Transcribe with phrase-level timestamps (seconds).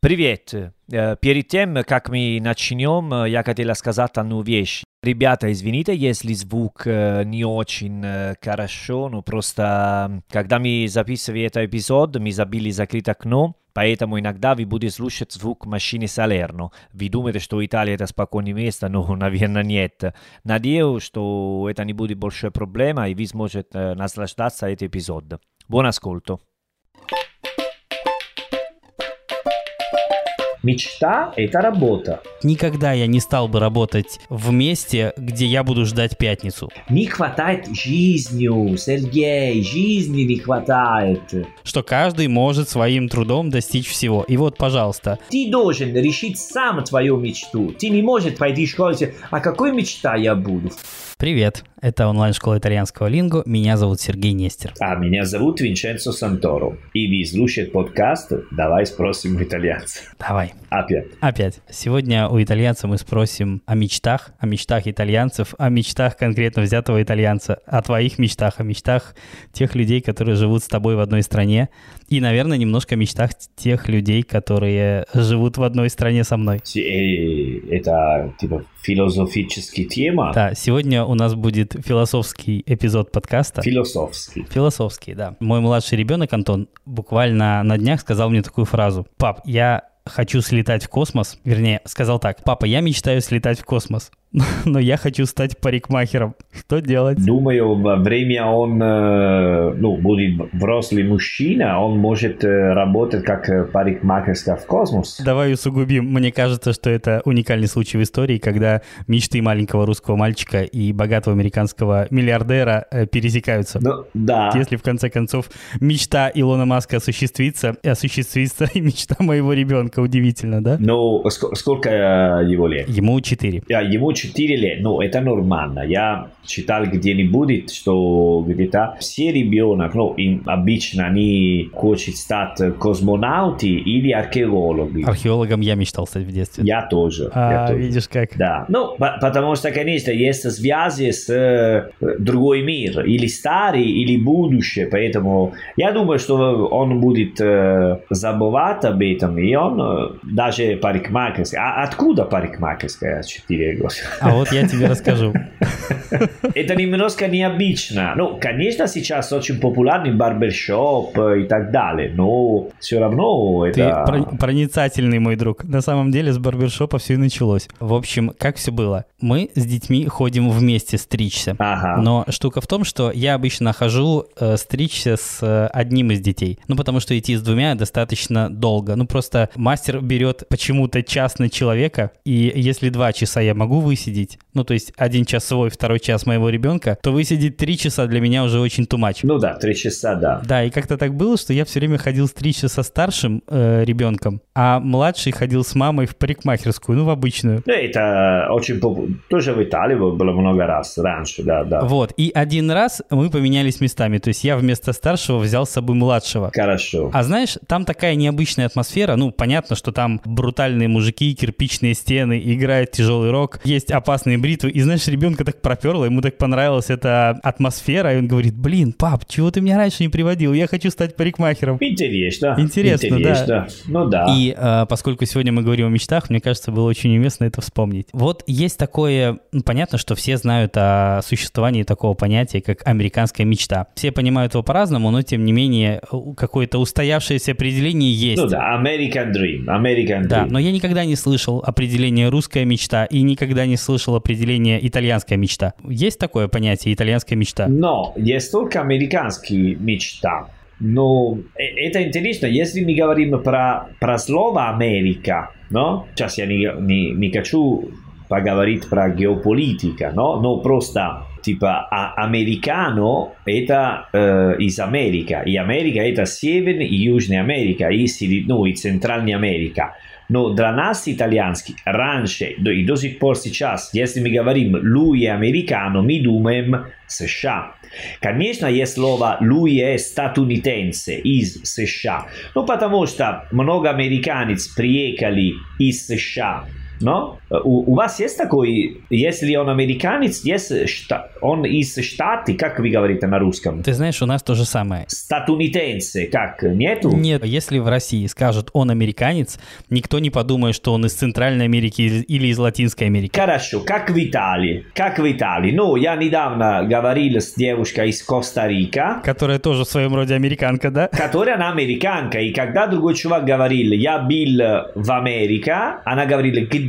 [0.00, 0.54] Привет!
[0.92, 4.84] Э, Перед тем, как мы начнем, э, я хотела сказать одну вещь.
[5.02, 8.04] Ребята, извините, если звук э, не очень
[8.40, 14.66] хорошо, но просто когда мы записывали этот эпизод, мы забили закрыть окно, поэтому иногда вы
[14.66, 16.70] будете слушать звук машины Салерно.
[16.92, 20.14] Вы думаете, что Италия это спокойное место, но, наверное, нет.
[20.44, 25.40] Надеюсь, что это не будет большая проблема, и вы сможете наслаждаться этим эпизодом.
[25.68, 26.38] Buon ascolto!
[30.68, 32.20] Мечта– это работа.
[32.42, 36.68] Никогда я не стал бы работать в месте, где я буду ждать пятницу.
[36.90, 41.22] Не хватает жизнью, Сергей, жизни не хватает.
[41.62, 44.24] Что каждый может своим трудом достичь всего.
[44.28, 47.72] И вот, пожалуйста, Ты должен решить сам твою мечту.
[47.78, 50.70] Ты не можешь пойти в школу и сказать, а какой мечта я буду?
[51.18, 51.64] Привет.
[51.80, 53.42] Это онлайн-школа итальянского лингу.
[53.44, 54.72] Меня зовут Сергей Нестер.
[54.78, 56.76] А меня зовут Винченцо Санторо.
[56.94, 60.00] И вы слушаете подкаст «Давай спросим у итальянца».
[60.18, 60.54] Давай.
[60.70, 61.06] Опять.
[61.20, 61.60] Опять.
[61.68, 67.58] Сегодня у итальянца мы спросим о мечтах, о мечтах итальянцев, о мечтах конкретно взятого итальянца,
[67.66, 69.16] о твоих мечтах, о мечтах
[69.52, 71.68] тех людей, которые живут с тобой в одной стране,
[72.08, 76.58] и, наверное, немножко о мечтах тех людей, которые живут в одной стране со мной.
[76.58, 80.32] Это типа философический тема.
[80.34, 83.62] Да, сегодня у нас будет философский эпизод подкаста.
[83.62, 84.46] Философский.
[84.50, 85.36] Философский, да.
[85.40, 89.06] Мой младший ребенок Антон буквально на днях сказал мне такую фразу.
[89.18, 91.38] Пап, я хочу слетать в космос.
[91.44, 92.42] Вернее, сказал так.
[92.42, 94.10] Папа, я мечтаю слетать в космос.
[94.64, 96.34] Но я хочу стать парикмахером.
[96.52, 97.24] Что делать?
[97.24, 103.64] Думаю, во время он э, ну, будет взрослый мужчина, он может э, работать как э,
[103.64, 105.20] парикмахерская в космос.
[105.24, 106.06] Давай усугубим.
[106.12, 111.34] Мне кажется, что это уникальный случай в истории, когда мечты маленького русского мальчика и богатого
[111.34, 113.78] американского миллиардера пересекаются.
[113.80, 114.50] Ну, да.
[114.54, 120.00] Если в конце концов мечта Илона Маска осуществится, и осуществится и мечта моего ребенка.
[120.00, 120.76] Удивительно, да?
[120.78, 121.88] Ну, ск- сколько
[122.46, 122.88] его лет?
[122.88, 123.62] Ему 4.
[123.72, 125.80] А, Ему 4 лет, ну, это нормально.
[125.86, 134.12] Я читал где-нибудь, что где-то все ребенок, ну, им обычно они хотят стать космонавты или
[134.12, 135.04] археологи.
[135.04, 136.64] Археологом я мечтал стать в детстве.
[136.66, 137.24] Я тоже.
[137.34, 137.78] я А, тоже.
[137.80, 138.36] видишь как?
[138.36, 144.16] Да, ну, по- потому что, конечно, есть связи с э, другой мир, или старый, или
[144.16, 150.76] будущее, поэтому я думаю, что он будет э, забывать об этом, и он э, даже
[150.76, 151.60] парикмахерская.
[151.60, 153.94] А откуда парикмахерская 4 года?
[154.20, 155.32] А вот я тебе расскажу.
[156.54, 158.14] Это немножко необычно.
[158.16, 164.04] Ну, конечно, сейчас очень популярный барбершоп э, и так далее, но все равно Ты это...
[164.06, 165.64] про- проницательный мой друг.
[165.64, 167.68] На самом деле с барбершопа все и началось.
[167.78, 169.04] В общем, как все было?
[169.20, 171.56] Мы с детьми ходим вместе стричься.
[171.58, 172.00] Ага.
[172.00, 176.58] Но штука в том, что я обычно хожу э, стричься с э, одним из детей.
[176.68, 178.96] Ну, потому что идти с двумя достаточно долго.
[178.96, 184.38] Ну, просто мастер берет почему-то час на человека, и если два часа я могу высидеть,
[184.54, 188.20] ну, то есть один час свой, второй час моего ребенка, то высидеть три часа для
[188.20, 189.20] меня уже очень тумач.
[189.22, 190.40] Ну да, три часа, да.
[190.44, 194.40] Да, и как-то так было, что я все время ходил стричься со старшим э, ребенком,
[194.54, 197.62] а младший ходил с мамой в парикмахерскую, ну, в обычную.
[197.66, 199.16] Ну, это очень популярно.
[199.28, 201.80] Тоже в Италии было много раз раньше, да, да.
[201.82, 205.96] Вот, и один раз мы поменялись местами, то есть я вместо старшего взял с собой
[205.96, 206.50] младшего.
[206.54, 207.10] Хорошо.
[207.12, 212.92] А знаешь, там такая необычная атмосфера, ну, понятно, что там брутальные мужики, кирпичные стены, играет
[212.92, 218.14] тяжелый рок, есть опасные бритвы, и знаешь, ребенка так проперло, ему так понравилась эта атмосфера,
[218.14, 221.78] и он говорит, блин, пап, чего ты меня раньше не приводил, я хочу стать парикмахером.
[221.80, 222.54] Интересно.
[222.58, 223.68] Интересно, Интересно.
[223.86, 224.26] Ну да.
[224.36, 228.08] И э, поскольку сегодня мы говорим о мечтах, мне кажется, было очень уместно это вспомнить.
[228.12, 233.86] Вот есть такое, ну, понятно, что все знают о существовании такого понятия, как американская мечта.
[233.94, 236.00] Все понимают его по-разному, но тем не менее
[236.36, 238.42] какое-то устоявшееся определение есть.
[238.42, 239.64] Ну да, American Dream.
[239.66, 240.48] American Да, Dream.
[240.50, 245.74] но я никогда не слышал определения русская мечта и никогда не слышал определения итальянская мечта.
[245.82, 247.66] Есть такое понятие итальянская мечта?
[247.68, 250.48] Но есть только американские мечта.
[250.80, 256.68] Но э, это интересно, если мы говорим про, про слово Америка, но сейчас я не,
[256.80, 257.90] не, не хочу
[258.28, 266.00] поговорить про геополитика, но, но просто типа а, американо это э, из Америка, и Америка
[266.00, 268.06] это Северная и Южная Америка, и,
[268.46, 269.94] ну, и Центральная Америка.
[270.28, 275.28] Но для нас, итальянских, раньше и до сих пор сейчас, если мы говорим «lui è
[275.28, 277.74] americano», мы думаем США.
[278.20, 286.06] Конечно, есть слово «lui è statunitense» из США, ну потому что много американцев приехали из
[286.06, 286.66] США
[287.00, 292.78] Но у, у вас есть такой, если он американец, есть шта, он из Штаты, как
[292.78, 293.82] вы говорите на русском?
[293.82, 295.04] Ты знаешь, у нас то же самое.
[295.08, 297.10] Статунитенцы, как, нету?
[297.10, 299.58] Нет, если в России скажут он американец,
[299.90, 303.38] никто не подумает, что он из Центральной Америки или из Латинской Америки.
[303.38, 305.72] Хорошо, как в Италии, как в Италии.
[305.72, 309.20] Ну, я недавно говорил с девушкой из Коста-Рика.
[309.24, 311.08] Которая тоже в своем роде американка, да?
[311.08, 315.74] Которая она американка, и когда другой чувак говорил, я был в Америке,
[316.04, 316.87] она говорила, где?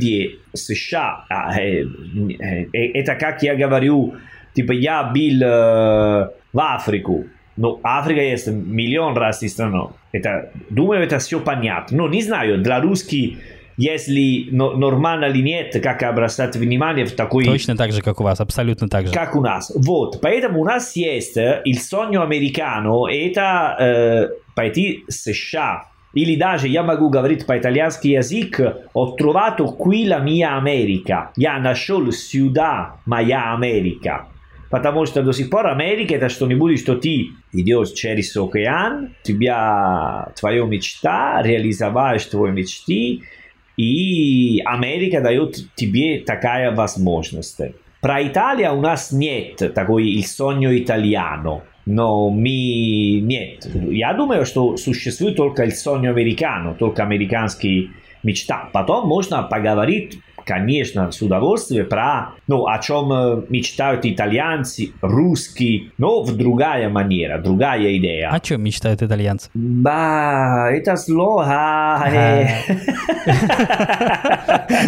[0.54, 1.24] США.
[1.28, 4.14] А, э, э, это как я говорю,
[4.54, 7.26] типа я был э, в Африку.
[7.56, 9.90] Ну, Африка есть миллион разных стран.
[10.12, 11.98] Это, думаю, это все понятно.
[11.98, 13.38] Но не знаю, для русских
[13.80, 17.46] если но, нормально или нет, как обращать внимание в такой...
[17.46, 19.12] Точно так же, как у вас, абсолютно так же.
[19.12, 19.72] Как у нас.
[19.74, 25.89] Вот, поэтому у нас есть il sogno americano, это э, пойти в США.
[26.12, 28.60] Или даже я могу говорить по-итальянски язык,
[28.92, 31.30] ho trovato qui la mia America.
[31.36, 34.26] Я нашел сюда моя Америка.
[34.70, 40.64] Потому что до сих пор Америка это что-нибудь, что ты идешь через океан, тебя твоя
[40.64, 43.20] мечта, реализовываешь твои мечты,
[43.76, 47.60] и Америка дает тебе такая возможность.
[48.00, 51.62] Про Италию у нас нет такой il sogno italiano.
[51.86, 53.66] Но ми нет.
[53.90, 57.90] Я думаю, что существует только il sogno americano, только американский
[58.22, 58.68] мечта.
[58.72, 66.22] Потом можно поговорить конечно, с удовольствием про, ну, о чем э, мечтают итальянцы, русские, но
[66.22, 68.30] в другая манера, другая идея.
[68.30, 69.50] О чем мечтают итальянцы?
[69.54, 72.04] Ба, это слово.
[72.06, 72.48] Э.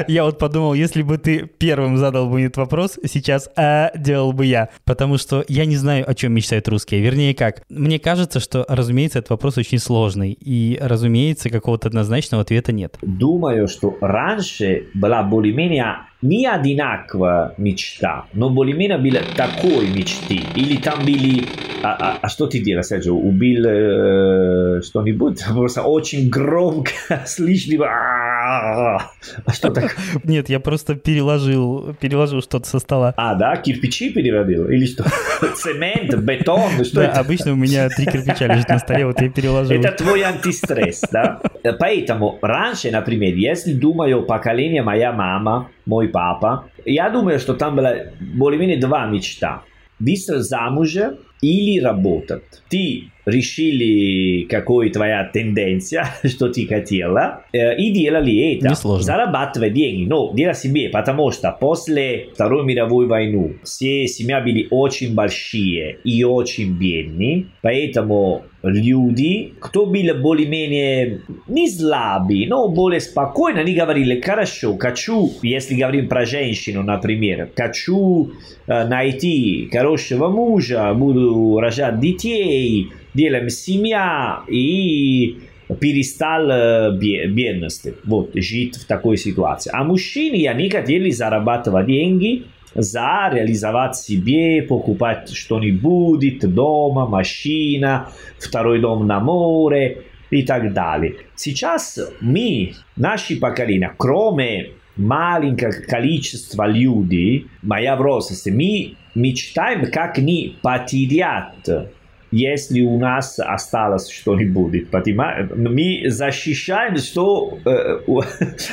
[0.08, 4.46] Я вот подумал, если бы ты первым задал бы этот вопрос, сейчас а делал бы
[4.46, 4.69] я.
[4.84, 7.00] Потому что я не знаю, о чем мечтают русские.
[7.00, 7.62] Вернее, как.
[7.69, 10.32] Мне кажется, что, разумеется, этот вопрос очень сложный.
[10.32, 12.96] И, разумеется, какого-то однозначного ответа нет.
[13.02, 20.41] Думаю, что раньше была более более-менее не одинаковая мечта, но более-менее была такой мечты.
[20.55, 21.45] Или там были...
[21.83, 23.17] А, а, а что ты делаешь, Серджио?
[23.17, 25.45] Убил э, что-нибудь?
[25.53, 26.93] Просто очень громко,
[27.27, 27.83] слишком...
[27.83, 29.97] А что так?
[30.25, 33.15] Нет, я просто переложил, переложил что-то со стола.
[33.17, 33.57] А, да?
[33.57, 34.69] Кирпичи переводил?
[34.69, 35.05] Или что?
[35.57, 36.85] Цемент, бетон?
[36.85, 37.21] Что да, это?
[37.21, 39.77] обычно у меня три кирпича лежит на столе, вот я переложил.
[39.77, 41.41] Это твой антистресс, да?
[41.79, 47.94] Поэтому раньше, например, если думаю поколение моя мама, мой папа, я думаю, что там была
[48.20, 49.62] более-менее два мечта.
[49.99, 50.96] Быстро замуж
[51.43, 52.62] или работать.
[52.69, 58.69] Ты решили, какой твоя тенденция, что ты хотела, э, и делали это.
[58.70, 59.05] Несложно.
[59.05, 60.08] Зарабатывать деньги.
[60.08, 66.25] Но делай себе, потому что после Второй мировой войны все семьи были очень большие и
[66.25, 74.76] очень бедные, поэтому люди, кто был более-менее не слабый, но более спокойно, они говорили, хорошо,
[74.79, 78.32] хочу, если говорим про женщину, например, хочу
[78.67, 85.38] э, найти хорошего мужа, буду рожать детей, делаем семья и
[85.81, 89.70] перестал бедности, вот, жить в такой ситуации.
[89.73, 92.44] А мужчины, они хотели зарабатывать деньги,
[92.75, 98.09] за реализовать себе, покупать что-нибудь, дома, машина,
[98.39, 101.17] второй дом на море и так далее.
[101.37, 111.89] Сейчас мы, наши поколения, кроме маленького количества людей, моя взрослость, мы мечтаем, как не потерять
[112.32, 115.50] если у нас осталось что-нибудь, понимаешь?
[115.55, 118.23] Мы защищаем, что э, у,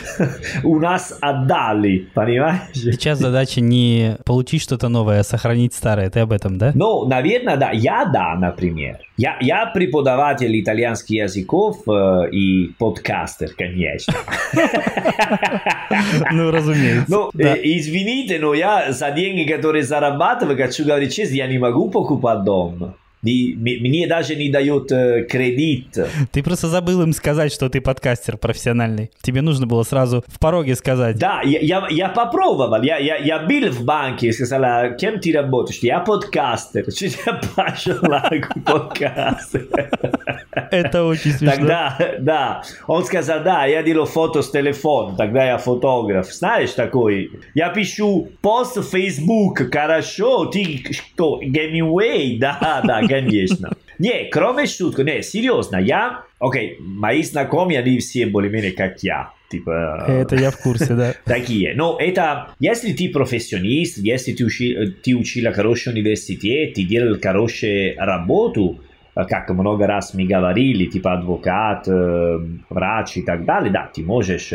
[0.63, 2.61] у нас отдали, понимаешь?
[2.73, 6.09] Сейчас задача не получить что-то новое, а сохранить старое.
[6.09, 6.71] Ты об этом, да?
[6.73, 7.71] Ну, наверное, да.
[7.71, 8.99] Я да, например.
[9.17, 14.13] Я, я преподаватель итальянских языков э, и подкастер, конечно.
[16.31, 17.05] Ну, разумеется.
[17.07, 21.89] Ну, э, извините, но я за деньги, которые зарабатываю, хочу говорить честно, я не могу
[21.89, 22.95] покупать дом.
[23.21, 25.97] Не, мне даже не дают э, кредит.
[26.31, 29.11] Ты просто забыл им сказать, что ты подкастер профессиональный.
[29.21, 31.17] Тебе нужно было сразу в пороге сказать.
[31.17, 32.81] Да, я, я, я попробовал.
[32.81, 35.79] Я, я, я был в банке и сказал, кем ты работаешь?
[35.81, 36.85] Я подкастер.
[37.25, 37.95] Я пошел
[38.65, 39.89] подкастер.
[40.71, 41.55] Это очень смешно.
[41.55, 42.63] Тогда, да.
[42.87, 45.15] Он сказал, да, я делаю фото с телефона.
[45.15, 46.27] Тогда я фотограф.
[46.31, 47.31] Знаешь такой?
[47.53, 49.71] Я пишу пост в Facebook.
[49.71, 52.39] Хорошо, ты что, Гемиуэй?
[52.49, 53.75] Да, да, конечно.
[53.97, 56.23] Не, кроме шутки, не, серьезно, я...
[56.39, 59.31] Окей, мои знакомые, они все более-менее как я.
[59.49, 60.05] Типа...
[60.07, 61.13] Это я в курсе, да.
[61.25, 61.73] Такие.
[61.75, 62.51] Но это...
[62.59, 68.79] Если ты профессионист, если ты, учи, ты учил хороший университет, ты делал хорошую работу,
[69.15, 71.87] как много раз мы говорили, типа адвокат,
[72.69, 74.53] врач и так далее, да, ты можешь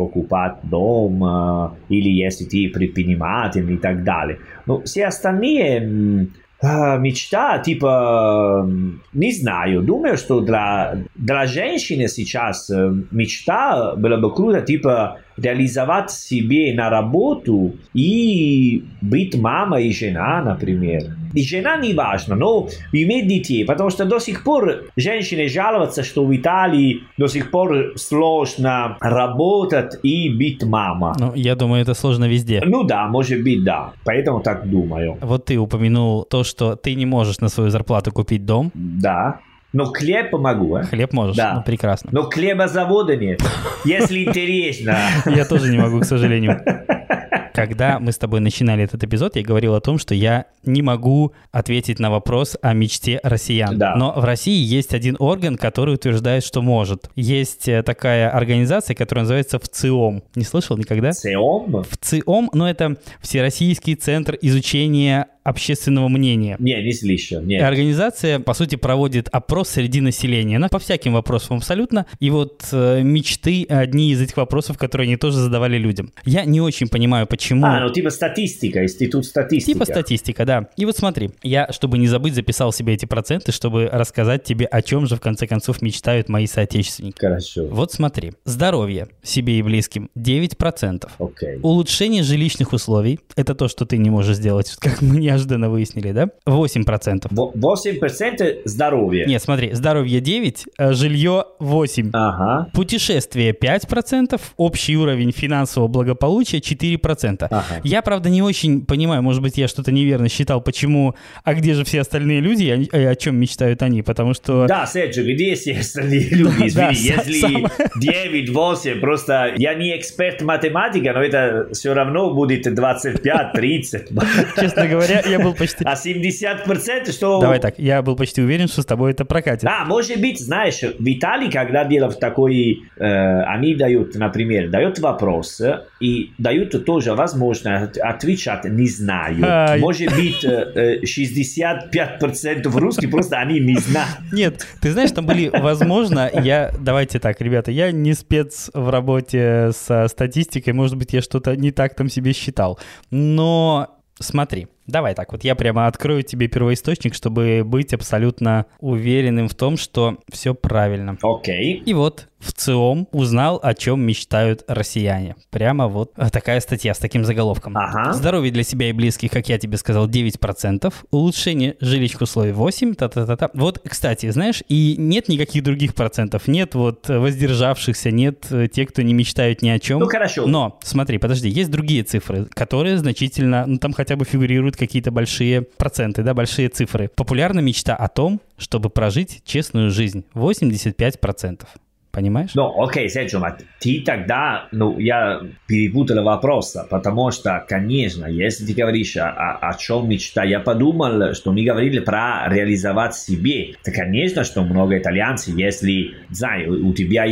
[0.00, 4.38] покупать дом, э, или если ты предприниматель и так далее.
[4.66, 6.28] Но все остальные
[6.62, 8.68] э, мечта, типа,
[9.12, 12.70] не знаю, думаю, что для, для женщины сейчас
[13.10, 21.16] мечта была бы круто, типа, реализовать себе на работу и быть мамой и жена, например.
[21.34, 26.24] И жена не важно, но иметь детей, потому что до сих пор женщины жалуются, что
[26.24, 31.14] в Италии до сих пор сложно работать и быть мама.
[31.18, 32.62] Ну, я думаю, это сложно везде.
[32.64, 33.92] Ну да, может быть, да.
[34.04, 35.18] Поэтому так думаю.
[35.20, 38.70] Вот ты упомянул то, что ты не можешь на свою зарплату купить дом.
[38.74, 39.40] Да.
[39.72, 40.82] Но хлеб помогу, а?
[40.82, 41.36] Хлеб можешь?
[41.36, 41.54] Да.
[41.56, 42.10] Ну, прекрасно.
[42.12, 43.40] Но хлебозавода нет,
[43.84, 44.98] если интересно.
[45.26, 46.60] Я тоже не могу, к сожалению.
[47.52, 51.32] Когда мы с тобой начинали этот эпизод, я говорил о том, что я не могу
[51.52, 53.76] ответить на вопрос о мечте россиян.
[53.76, 53.96] Да.
[53.96, 57.10] Но в России есть один орган, который утверждает, что может.
[57.16, 60.22] Есть э, такая организация, которая называется ВЦИОМ.
[60.36, 61.12] Не слышал никогда?
[61.12, 61.84] ЦИОМ?
[61.84, 66.56] ВЦИОМ, ну это Всероссийский центр изучения общественного мнения.
[66.58, 67.62] Не, не слышал, И нет.
[67.62, 72.06] Организация, по сути, проводит опрос среди населения на, по всяким вопросам абсолютно.
[72.18, 76.12] И вот э, мечты одни из этих вопросов, которые они тоже задавали людям.
[76.24, 77.64] Я не очень понимаю, почему...
[77.66, 79.72] А, ну типа статистика, институт статистики.
[79.72, 80.68] Типа статистика, да.
[80.76, 84.82] И вот смотри, я, чтобы не забыть, записал себе эти проценты, чтобы рассказать тебе, о
[84.82, 87.18] чем же в конце концов мечтают мои соотечественники.
[87.18, 87.66] Хорошо.
[87.66, 88.32] Вот смотри.
[88.44, 91.08] Здоровье себе и близким 9%.
[91.18, 91.58] Окей.
[91.62, 96.28] Улучшение жилищных условий– это то, что ты не можешь сделать, как мы неожиданно выяснили, да?
[96.46, 97.26] 8%.
[97.30, 99.26] Во- 8% здоровья.
[99.26, 102.10] Нет, смотри, здоровье 9, а жилье 8.
[102.12, 102.68] Ага.
[102.72, 107.46] Путешествие 5%, общий уровень финансового благополучия 4%.
[107.50, 107.64] Ага.
[107.84, 111.84] Я, правда, не очень понимаю, может быть, я что-то неверно считал, почему, а где же
[111.84, 114.66] все остальные люди, о, чем мечтают они, потому что...
[114.66, 116.70] Да, Серджо, где все остальные люди?
[116.74, 121.94] Да, Извини, са- если сам- 9, 8, просто я не эксперт математика, но это все
[121.94, 124.08] равно будет 25, 30.
[124.60, 125.84] Честно говоря, я был почти...
[125.84, 127.40] А 70% что...
[127.40, 129.64] Давай так, я был почти уверен, что с тобой это прокатит.
[129.64, 135.60] А, может быть, знаешь, в Италии, когда делают такой, э, они дают, например, дают вопрос
[135.60, 139.38] э, и дают тоже возможность отвечать «не знаю».
[139.42, 139.80] Ай.
[139.80, 144.18] Может быть, э, э, 65% русский, просто они не знают.
[144.32, 149.70] Нет, ты знаешь, там были, возможно, я, давайте так, ребята, я не спец в работе
[149.72, 152.78] со статистикой, может быть, я что-то не так там себе считал,
[153.10, 159.54] но смотри, давай так, вот я прямо открою тебе первоисточник, чтобы быть абсолютно уверенным в
[159.54, 161.16] том, что все правильно.
[161.22, 161.82] Окей.
[161.84, 165.36] И вот в ЦИОМ узнал, о чем мечтают россияне.
[165.50, 167.76] Прямо вот э, такая статья с таким заголовком.
[167.76, 168.12] Ага.
[168.14, 170.92] Здоровье для себя и близких, как я тебе сказал, 9%.
[171.10, 172.94] Улучшение жилищных условий 8%.
[172.94, 173.50] Та-та-та-та.
[173.54, 176.48] Вот, кстати, знаешь, и нет никаких других процентов.
[176.48, 180.00] Нет вот воздержавшихся, нет э, тех, кто не мечтают ни о чем.
[180.00, 180.46] Ну, хорошо.
[180.46, 185.62] Но, смотри, подожди, есть другие цифры, которые значительно, ну там хотя бы фигурируют какие-то большие
[185.62, 187.08] проценты, да, большие цифры.
[187.14, 190.24] Популярна мечта о том, чтобы прожить честную жизнь.
[190.34, 191.66] 85%.
[192.12, 192.50] Понимаешь?
[192.54, 198.74] Ну, окей, Серджо, но ты тогда, ну, я перепутал вопрос, потому что, конечно, если ты
[198.74, 203.74] говоришь о, о, чем мечта, я подумал, что мы говорили про реализовать себе.
[203.84, 207.22] То, конечно, что много итальянцев, если, знаю, у тебя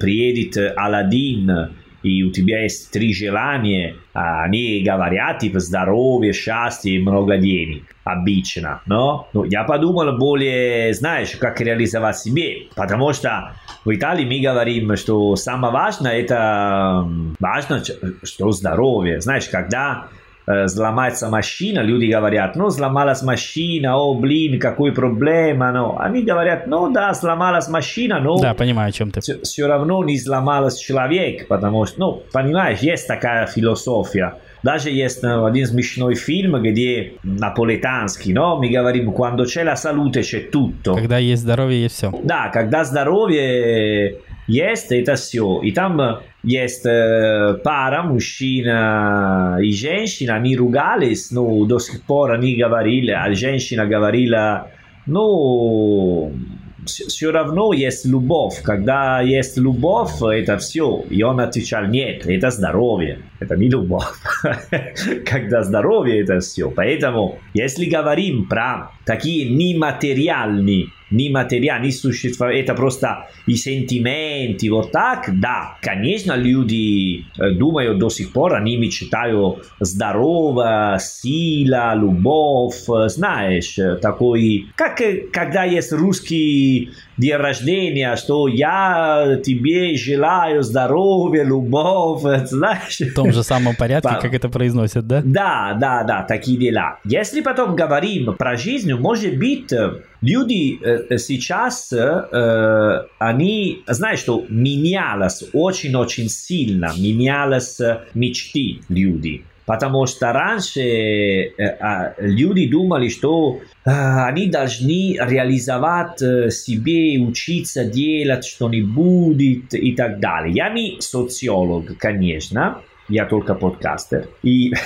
[0.00, 6.98] приедет Аладдин, и у тебя есть три желания, а они говорят, типа, здоровье, счастье и
[6.98, 7.84] много денег.
[8.04, 12.66] Обычно, но ну, я подумал более, знаешь, как реализовать себе.
[12.74, 13.52] Потому что
[13.84, 17.80] в Италии мы говорим, что самое важное, это важно,
[18.24, 19.20] что здоровье.
[19.20, 20.08] Знаешь, когда
[20.46, 26.66] э, взломается машина, люди говорят, ну, сломалась машина, о, блин, какой проблема, но они говорят,
[26.66, 29.20] ну, да, сломалась машина, но Да, понимаю, о чем ты.
[29.20, 34.34] все равно не сломалась человек, потому что, ну, понимаешь, есть такая философия.
[34.62, 40.20] Даже есть э, один смешной фильм, где наполитанский, но мы говорим, когда c'è la salute
[40.22, 40.94] c'è tutto.
[40.94, 42.12] Когда есть здоровье, есть все.
[42.22, 45.60] Да, когда здоровье есть, это все.
[45.62, 52.56] И там есть э, пара, мужчина и женщина, они ругались, но до сих пор они
[52.56, 54.68] говорили, а женщина говорила,
[55.06, 56.32] ну,
[56.86, 58.60] все равно есть любовь.
[58.62, 61.04] Когда есть любовь, это все.
[61.10, 64.04] И он отвечал, нет, это здоровье, это не любовь.
[65.26, 66.70] Когда здоровье, это все.
[66.70, 75.76] Поэтому, если говорим про такие нематериальные нематериальные существа, это просто и сентименты, вот так, да,
[75.80, 83.96] конечно, люди э, думают до сих пор, они мечтают здорово, сила, любовь, э, знаешь, э,
[83.96, 85.00] такой, как
[85.32, 92.98] когда есть русский день рождения, что я тебе желаю здоровья, любовь, знаешь.
[93.00, 95.22] В том же самом порядке, как это произносят, да?
[95.24, 96.98] Да, да, да, такие дела.
[97.04, 99.72] Если потом говорим про жизнь, может быть,
[100.20, 100.78] люди
[101.18, 101.92] сейчас,
[103.18, 107.78] они, знаешь, что менялось очень-очень сильно, менялось
[108.14, 109.44] мечты люди.
[109.64, 116.18] Потому что раньше э, э, люди думали, что э, они должны реализовать
[116.52, 120.52] себе, учиться делать что-нибудь и так далее.
[120.54, 124.28] Я не социолог, конечно, я только подкастер.
[124.42, 124.72] И...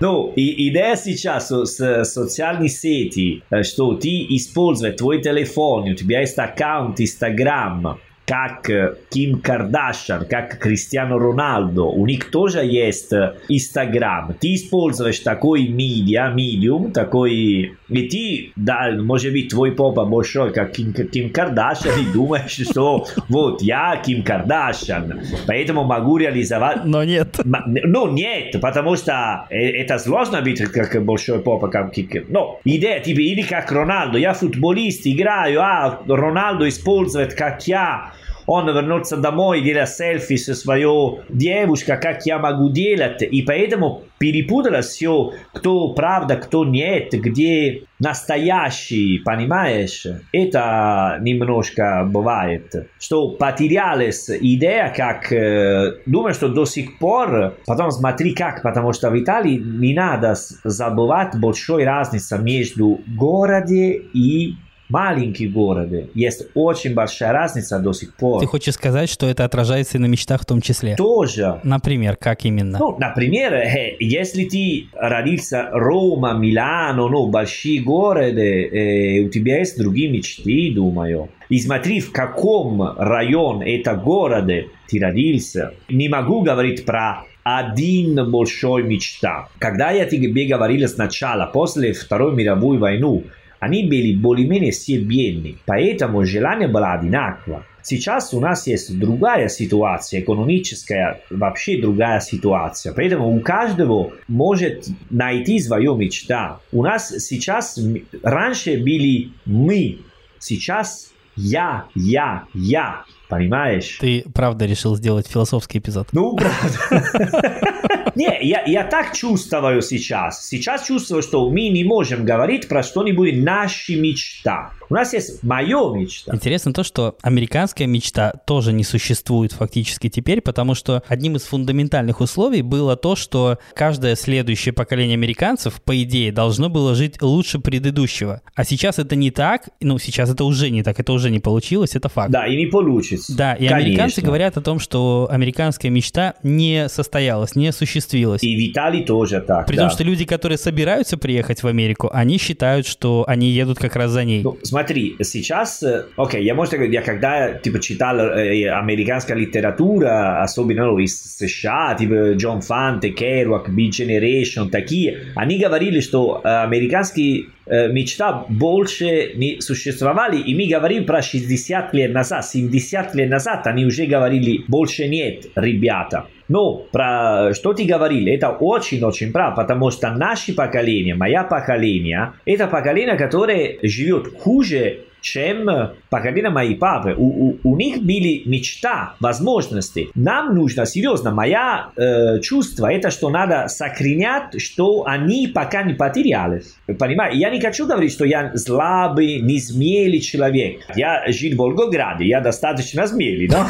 [0.00, 6.36] Ну, и идея сейчас с социальной сети, что ты используешь твой телефон, у тебя есть
[6.36, 8.70] аккаунт Instagram, как
[9.10, 11.86] Ким Кардашьян, как Криштиану Роналду.
[11.86, 13.12] У них тоже есть
[13.48, 14.34] Инстаграм.
[14.40, 17.76] Ты используешь такой медиа, медиум, такой...
[17.88, 23.06] И ты, да, может быть, твой попа большой, как Ким, Ким Кардашьян, и думаешь, что
[23.28, 26.84] вот я Ким Кардашьян, поэтому могу реализовать...
[26.84, 27.40] Но нет.
[27.44, 32.24] Ну, нет, потому что это сложно быть как большой попа, как Ким.
[32.28, 38.12] Но идея, типа, или как Роналду, я футболист, играю, а Роналду использует, как я,
[38.46, 43.22] он вернется домой, делает селфи со своей девушкой, как я могу делать.
[43.22, 50.06] И поэтому перепуталось все, кто правда, кто нет, где настоящий, понимаешь?
[50.32, 52.88] Это немножко бывает.
[52.98, 59.10] Что потерялась идея, как э, думаю, что до сих пор, потом смотри как, потому что
[59.10, 60.34] в Италии не надо
[60.64, 64.56] забывать большой разница между городе и
[64.88, 66.08] маленькие города.
[66.14, 68.40] Есть очень большая разница до сих пор.
[68.40, 70.96] Ты хочешь сказать, что это отражается и на мечтах в том числе?
[70.96, 71.60] Тоже.
[71.62, 72.78] Например, как именно?
[72.78, 79.78] Ну, например, э, если ты родился Рома, Милано, ну, большие города, э, у тебя есть
[79.78, 81.28] другие мечты, думаю.
[81.48, 85.74] И смотри, в каком районе это города ты родился.
[85.88, 89.48] Не могу говорить про один большой мечта.
[89.58, 93.24] Когда я тебе говорил сначала, после Второй мировой войны,
[93.60, 97.64] они были более-менее все бедны, поэтому желание было одинаково.
[97.82, 102.94] Сейчас у нас есть другая ситуация, экономическая, вообще другая ситуация.
[102.94, 106.60] Поэтому у каждого может найти свою мечта.
[106.72, 107.78] У нас сейчас,
[108.22, 109.98] раньше были мы,
[110.38, 113.04] сейчас я, я, я.
[113.28, 113.98] Понимаешь?
[114.00, 116.08] Ты правда решил сделать философский эпизод?
[116.12, 117.60] Ну, правда.
[118.14, 120.46] Не, я, я так чувствую сейчас.
[120.46, 124.72] Сейчас чувствую, что мы не можем говорить про что-нибудь наши мечта.
[124.90, 126.34] У нас есть моя мечта.
[126.34, 132.20] Интересно то, что американская мечта тоже не существует фактически теперь, потому что одним из фундаментальных
[132.20, 138.42] условий было то, что каждое следующее поколение американцев, по идее, должно было жить лучше предыдущего.
[138.54, 141.96] А сейчас это не так, ну, сейчас это уже не так, это уже не получилось,
[141.96, 142.30] это факт.
[142.30, 143.36] Да, и не получится.
[143.36, 143.76] Да, и Конечно.
[143.76, 148.42] американцы говорят о том, что американская мечта не состоялась, не осуществилась.
[148.42, 149.82] И в Италии тоже так, При да.
[149.82, 154.10] том, что люди, которые собираются приехать в Америку, они считают, что они едут как раз
[154.10, 154.42] за ней.
[154.42, 160.42] Ну, смотри, сейчас, э, окей, okay, я, может, я когда, типа, читал э, американская литература,
[160.42, 166.48] особенно ну, из США, типа Джон Фанте, Керуак, Big Generation, такие, они говорили, что э,
[166.48, 173.30] американские э, мечта больше не существовали, и мы говорим про 60 лет назад, 70 лет
[173.30, 176.26] назад, они уже говорили, больше нет, ребята.
[176.48, 182.66] Но про что ты говорил, это очень-очень прав, потому что наше поколение, мое поколение, это
[182.66, 185.68] поколение, которое живет хуже, чем
[186.10, 187.14] поколение моей папы.
[187.16, 190.10] У, у, у них были мечта, возможности.
[190.14, 196.62] Нам нужно, серьезно, моя э, чувство, это что надо сохранять, что они пока не потеряли.
[196.98, 197.38] Понимаете?
[197.38, 200.82] Я не хочу говорить, что я слабый, не смелый человек.
[200.94, 203.66] Я жил в Волгограде, я достаточно смелый, но...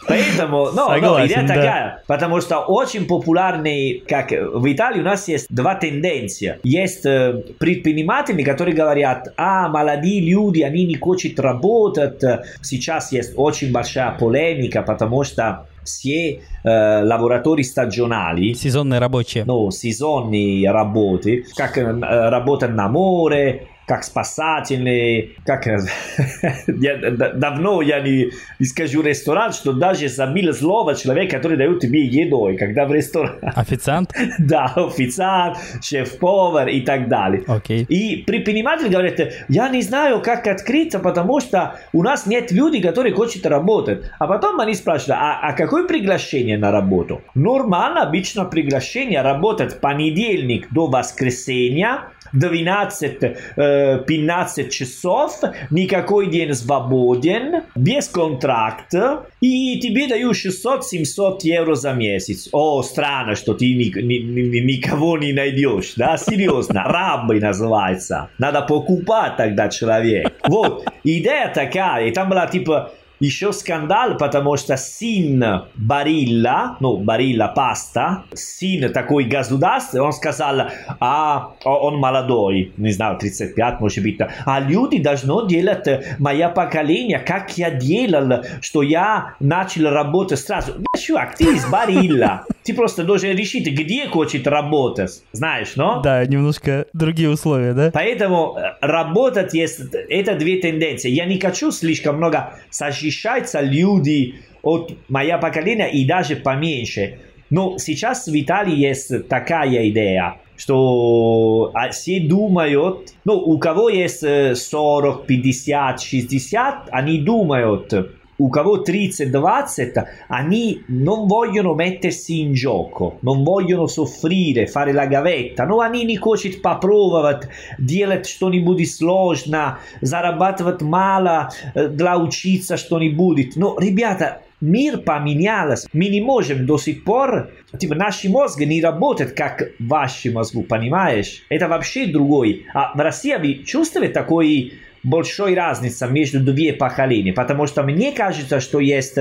[0.11, 1.55] Поэтому, ну, Согласен, идея да.
[1.55, 6.59] такая, потому что очень популярный, как в Италии у нас есть два тенденции.
[6.63, 12.21] Есть э, предприниматели, которые говорят, а, молодые люди, они не хотят работать.
[12.61, 20.69] Сейчас есть очень большая полемика, потому что все э, лavoratori stagionali сезонные рабочие ну сезонные
[20.71, 26.97] работы как э, работа на море как спасательные, как я,
[27.35, 32.47] давно я не, не скажу ресторан, что даже забил слово человек, который дает тебе еду,
[32.47, 33.39] и когда в ресторан...
[33.41, 34.13] Официант?
[34.39, 37.41] да, официант, шеф-повар и так далее.
[37.41, 37.85] Okay.
[37.87, 43.13] И предприниматель говорит, я не знаю, как открыться, потому что у нас нет людей, которые
[43.13, 44.05] хотят работать.
[44.19, 47.21] А потом они спрашивают, а, а какое приглашение на работу?
[47.35, 53.17] Нормально, обычно приглашение работать понедельник до воскресенья, 12
[53.55, 55.39] э, 15 часов,
[55.69, 62.49] никакой день свободен, без контракта, и тебе дают 600-700 евро за месяц.
[62.51, 68.29] О, странно, что ты ни, ни, ни, никого не найдешь, да, серьезно, рабы называется.
[68.37, 70.33] Надо покупать тогда человек.
[70.47, 75.43] Вот, идея такая, и там была типа еще скандал, потому что сын
[75.75, 83.79] Барилла, ну, Барилла паста, сын такой государства, он сказал, а он молодой, не знаю, 35,
[83.79, 85.87] может быть, а люди должны делать
[86.19, 90.73] мое поколение, как я делал, что я начал работать сразу.
[90.77, 96.01] Да, чувак, ты из Барилла, ты просто должен решить, где хочет работать, знаешь, но?
[96.01, 97.91] Да, немножко другие условия, да?
[97.93, 99.79] Поэтому работать есть,
[100.09, 101.09] это две тенденции.
[101.09, 107.19] Я не хочу слишком много сожжать защищаются люди от моего поколения и даже поменьше.
[107.49, 114.23] Но сейчас в Италии есть такая идея, что все думают, ну, у кого есть
[114.55, 117.93] 40, 50, 60, они думают,
[118.41, 125.65] у кого 30-20, они non vogliono mettersi in gioco, non vogliono soffrire, fare la gavetta,
[125.65, 133.55] но они не хотят попробовать делать что-нибудь сложно, зарабатывать мало для учиться что-нибудь.
[133.55, 135.87] Но, ребята, мир поменялся.
[135.93, 141.43] Мы не можем до сих пор, типа, наши мозги не работают, как ваши мозги, понимаешь?
[141.49, 142.65] Это вообще другой.
[142.73, 148.59] А в России вы чувствуете такой большой разница между две поколения, потому что мне кажется,
[148.59, 149.17] что есть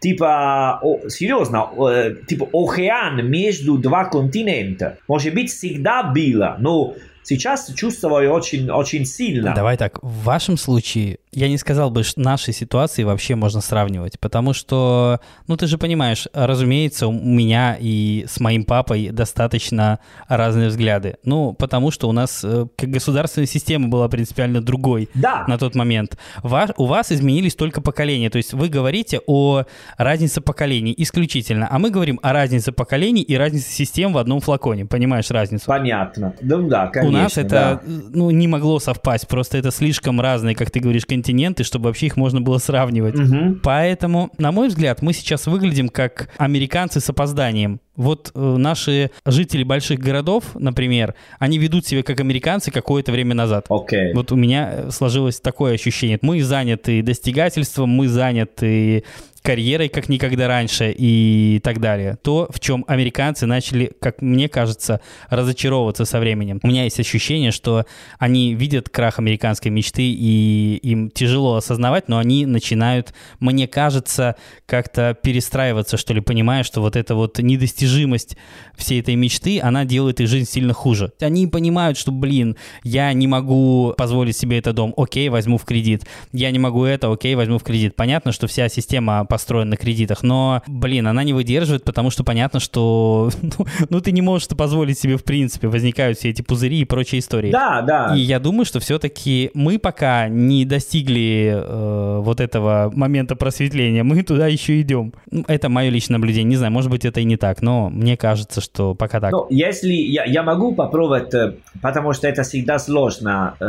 [0.00, 4.98] типа, о, серьезно, э, типа океан между два континента.
[5.06, 9.54] Может быть, всегда было, но сейчас чувствую очень, очень сильно.
[9.54, 14.18] Давай так, в вашем случае я не сказал бы, что наши ситуации вообще можно сравнивать,
[14.18, 20.68] потому что, ну ты же понимаешь, разумеется, у меня и с моим папой достаточно разные
[20.68, 21.16] взгляды.
[21.24, 25.44] Ну, потому что у нас э, государственная система была принципиально другой да.
[25.46, 26.18] на тот момент.
[26.42, 29.64] Ва- у вас изменились только поколения, то есть вы говорите о
[29.98, 34.84] разнице поколений исключительно, а мы говорим о разнице поколений и разнице систем в одном флаконе,
[34.86, 35.66] понимаешь разницу?
[35.66, 36.34] Понятно.
[36.40, 37.18] Ну да, конечно.
[37.18, 37.80] У нас это да.
[37.86, 42.16] ну, не могло совпасть, просто это слишком разные, как ты говоришь, континенты, чтобы вообще их
[42.16, 43.14] можно было сравнивать.
[43.14, 43.60] Угу.
[43.62, 47.80] Поэтому, на мой взгляд, мы сейчас выглядим как американцы с опозданием.
[47.96, 53.66] Вот э, наши жители больших городов, например, они ведут себя как американцы какое-то время назад.
[53.68, 54.14] Okay.
[54.14, 56.18] Вот у меня сложилось такое ощущение.
[56.22, 59.04] Мы заняты достигательством, мы заняты
[59.42, 62.18] карьерой, как никогда раньше и так далее.
[62.22, 66.60] То, в чем американцы начали, как мне кажется, разочаровываться со временем.
[66.62, 67.86] У меня есть ощущение, что
[68.18, 75.16] они видят крах американской мечты, и им тяжело осознавать, но они начинают, мне кажется, как-то
[75.20, 78.36] перестраиваться, что ли, понимая, что вот эта вот недостижимость
[78.76, 81.12] всей этой мечты, она делает их жизнь сильно хуже.
[81.20, 86.04] Они понимают, что, блин, я не могу позволить себе этот дом, окей, возьму в кредит.
[86.32, 87.96] Я не могу это, окей, возьму в кредит.
[87.96, 92.60] Понятно, что вся система построен на кредитах, но, блин, она не выдерживает, потому что понятно,
[92.60, 96.80] что ну, ну ты не можешь это позволить себе в принципе, возникают все эти пузыри
[96.80, 97.52] и прочие истории.
[97.52, 98.16] Да, да.
[98.16, 104.22] И я думаю, что все-таки мы пока не достигли э, вот этого момента просветления, мы
[104.22, 105.12] туда еще идем.
[105.30, 108.16] Ну, это мое личное наблюдение, не знаю, может быть это и не так, но мне
[108.16, 109.32] кажется, что пока так.
[109.32, 113.64] Ну, если я, я могу попробовать, э, потому что это всегда сложно э,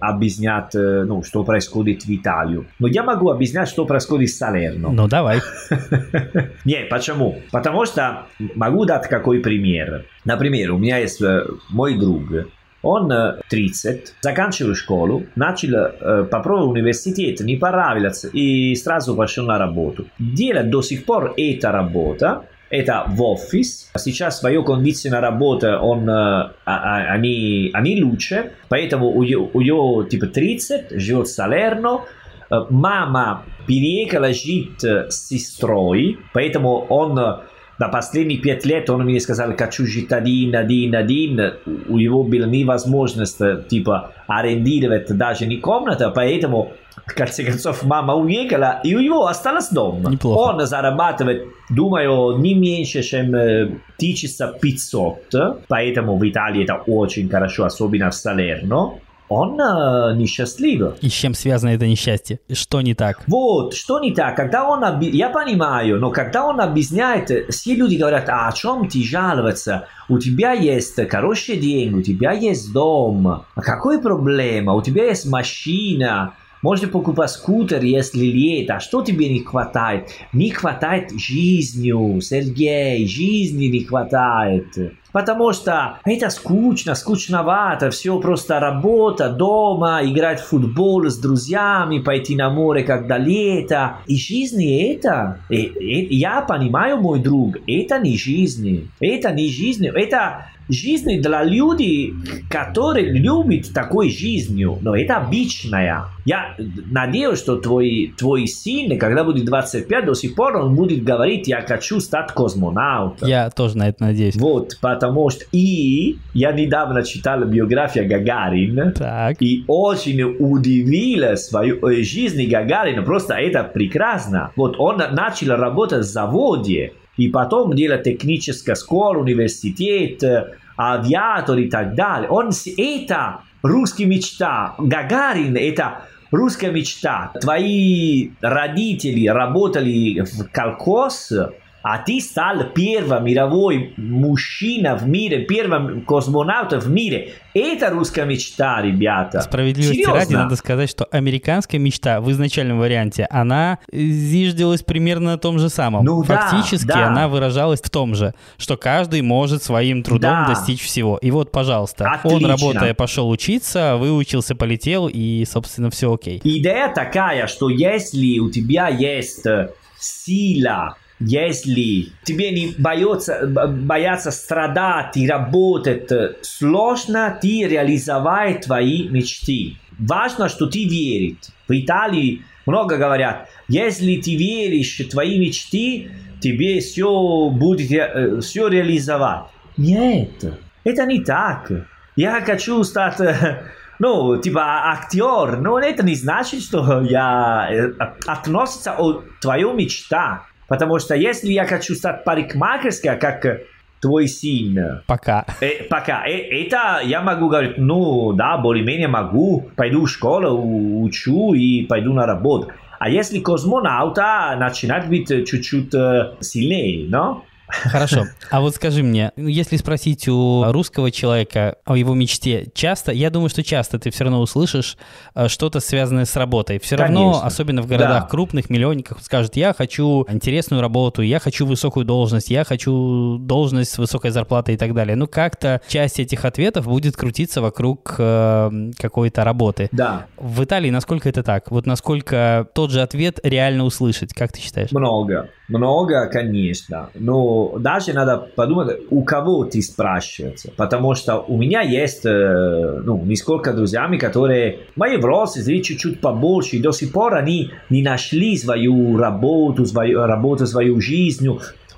[0.00, 4.90] объяснять, э, ну, что происходит в Италии, но я могу объяснять, что происходит в Салерно.
[4.98, 5.40] Ну, давай.
[6.64, 7.40] Нет, почему?
[7.52, 10.06] Потому что могу дать какой пример.
[10.24, 11.22] Например, у меня есть
[11.68, 12.48] мой друг,
[12.82, 13.12] он
[13.48, 20.06] 30, заканчивал школу, начал э, попробовать университет, не понравилось и сразу пошел на работу.
[20.18, 23.92] Делает до сих пор эта работа, это в офис.
[23.96, 30.90] Сейчас свою кондицию работа, он, а, они, они лучше, поэтому у, у него типа 30,
[30.90, 32.00] живет в Салерно,
[32.50, 37.20] мама переехала жить с сестрой, поэтому он
[37.78, 41.52] на последних пять лет он мне сказал, хочу жить один, один, один.
[41.88, 46.72] У него была невозможность типа арендировать даже не комната, поэтому
[47.06, 50.10] в конце концов мама уехала, и у него осталось дома.
[50.10, 50.38] Неплохо.
[50.38, 58.14] Он зарабатывает, думаю, не меньше, чем 1500, поэтому в Италии это очень хорошо, особенно в
[58.14, 58.94] Салерно
[59.28, 60.94] он э, несчастлив.
[61.00, 62.40] И с чем связано это несчастье?
[62.52, 63.22] Что не так?
[63.26, 64.36] Вот, что не так.
[64.36, 65.06] Когда он оби...
[65.06, 69.86] Я понимаю, но когда он объясняет, все люди говорят, а о чем ты жаловаться?
[70.08, 73.26] У тебя есть хорошие деньги, у тебя есть дом.
[73.26, 74.72] А какой проблема?
[74.72, 76.34] У тебя есть машина.
[76.62, 78.76] Можно покупать скутер, если лето.
[78.76, 80.08] А что тебе не хватает?
[80.32, 83.06] Не хватает жизни, Сергей.
[83.06, 84.66] Жизни не хватает.
[85.18, 92.36] Потому что это скучно, скучновато, все просто работа, дома, играть в футбол с друзьями, пойти
[92.36, 93.96] на море, когда лето.
[94.06, 99.88] И жизнь это, и, и, я понимаю, мой друг, это не жизнь, это не жизнь,
[99.88, 102.14] это жизнь для людей,
[102.50, 106.06] которые любят такой жизнью, но это обычная.
[106.24, 106.56] Я
[106.90, 111.62] надеюсь, что твой, твой сын, когда будет 25, до сих пор он будет говорить, я
[111.62, 113.28] хочу стать космонавтом.
[113.28, 114.36] Я тоже на это надеюсь.
[114.36, 115.44] Вот, потому что...
[115.52, 119.40] И я недавно читал биографию Гагарин, Так.
[119.40, 123.02] и очень удивила свою э, жизнь Гагарина.
[123.02, 124.50] Просто это прекрасно.
[124.56, 131.68] Вот он начал работать в заводе, и потом делать техническая школа, университет, э, авиатор и
[131.68, 132.30] так далее.
[132.30, 134.74] Он, это русская мечта.
[134.78, 137.32] Гагарин это русская мечта.
[137.40, 141.32] Твои родители работали в колхоз,
[141.90, 147.32] а ты стал первым мировой мужчина в мире, первым космонавтом в мире.
[147.54, 149.40] Это русская мечта, ребята.
[149.40, 150.14] Справедливости Серьезно.
[150.14, 155.70] ради надо сказать, что американская мечта в изначальном варианте, она зиждилась примерно на том же
[155.70, 156.04] самом.
[156.04, 157.06] Ну да, Фактически да.
[157.06, 160.48] она выражалась в том же, что каждый может своим трудом Да.
[160.48, 161.16] достичь всего.
[161.16, 162.48] И вот, пожалуйста, он, Отлично.
[162.48, 166.38] работая, пошел учиться, выучился, полетел, и, собственно, все окей.
[166.44, 175.16] Идея такая, что если у тебя есть э, сила, если тебе не боятся, боятся страдать
[175.16, 179.76] и работать э, сложно, ты реализовать твои мечты.
[179.98, 181.36] Важно, что ты веришь.
[181.66, 188.68] В Италии много говорят, если ты веришь в твои мечты, тебе все будет э, все
[188.68, 189.46] реализовать.
[189.76, 190.44] Нет,
[190.84, 191.70] это не так.
[192.14, 193.62] Я хочу стать, э,
[193.98, 197.68] ну, типа актер, но это не значит, что я
[198.26, 200.44] относится о твою мечта.
[200.68, 203.64] Потому что если я хочу стать парикмахерской, как э,
[204.00, 205.44] твой сын, Пока.
[205.60, 211.54] э, пока э, это я могу говорить, ну да, более-менее могу, пойду в школу, учу
[211.54, 212.70] и пойду на работу.
[212.98, 217.44] А если космонавта, начинает быть э, чуть-чуть э, сильнее, но?
[217.68, 218.26] Хорошо.
[218.50, 223.48] А вот скажи мне, если спросить у русского человека о его мечте, часто, я думаю,
[223.50, 224.96] что часто ты все равно услышишь
[225.34, 226.78] э, что-то связанное с работой.
[226.78, 227.46] Все равно, Конечно.
[227.46, 228.28] особенно в городах Да.
[228.28, 233.98] крупных, миллионниках, скажет, я хочу интересную работу, я хочу высокую должность, я хочу должность с
[233.98, 235.16] высокой зарплатой и так далее.
[235.16, 239.88] Ну, как-то часть этих ответов будет крутиться вокруг э, какой-то работы.
[239.92, 241.70] Да, В Италии насколько это так?
[241.70, 244.90] Вот насколько тот же ответ реально услышать, как ты считаешь?
[244.92, 247.10] много, много, конечно.
[247.14, 250.62] Но даже надо подумать, у кого ты спрашиваешь.
[250.76, 256.80] Потому что у меня есть, э, ну, несколько друзьями, которые мои взрослые, чуть-чуть побольше, и
[256.80, 261.46] до сих пор они не нашли свою работу, свою работу, свою жизнь.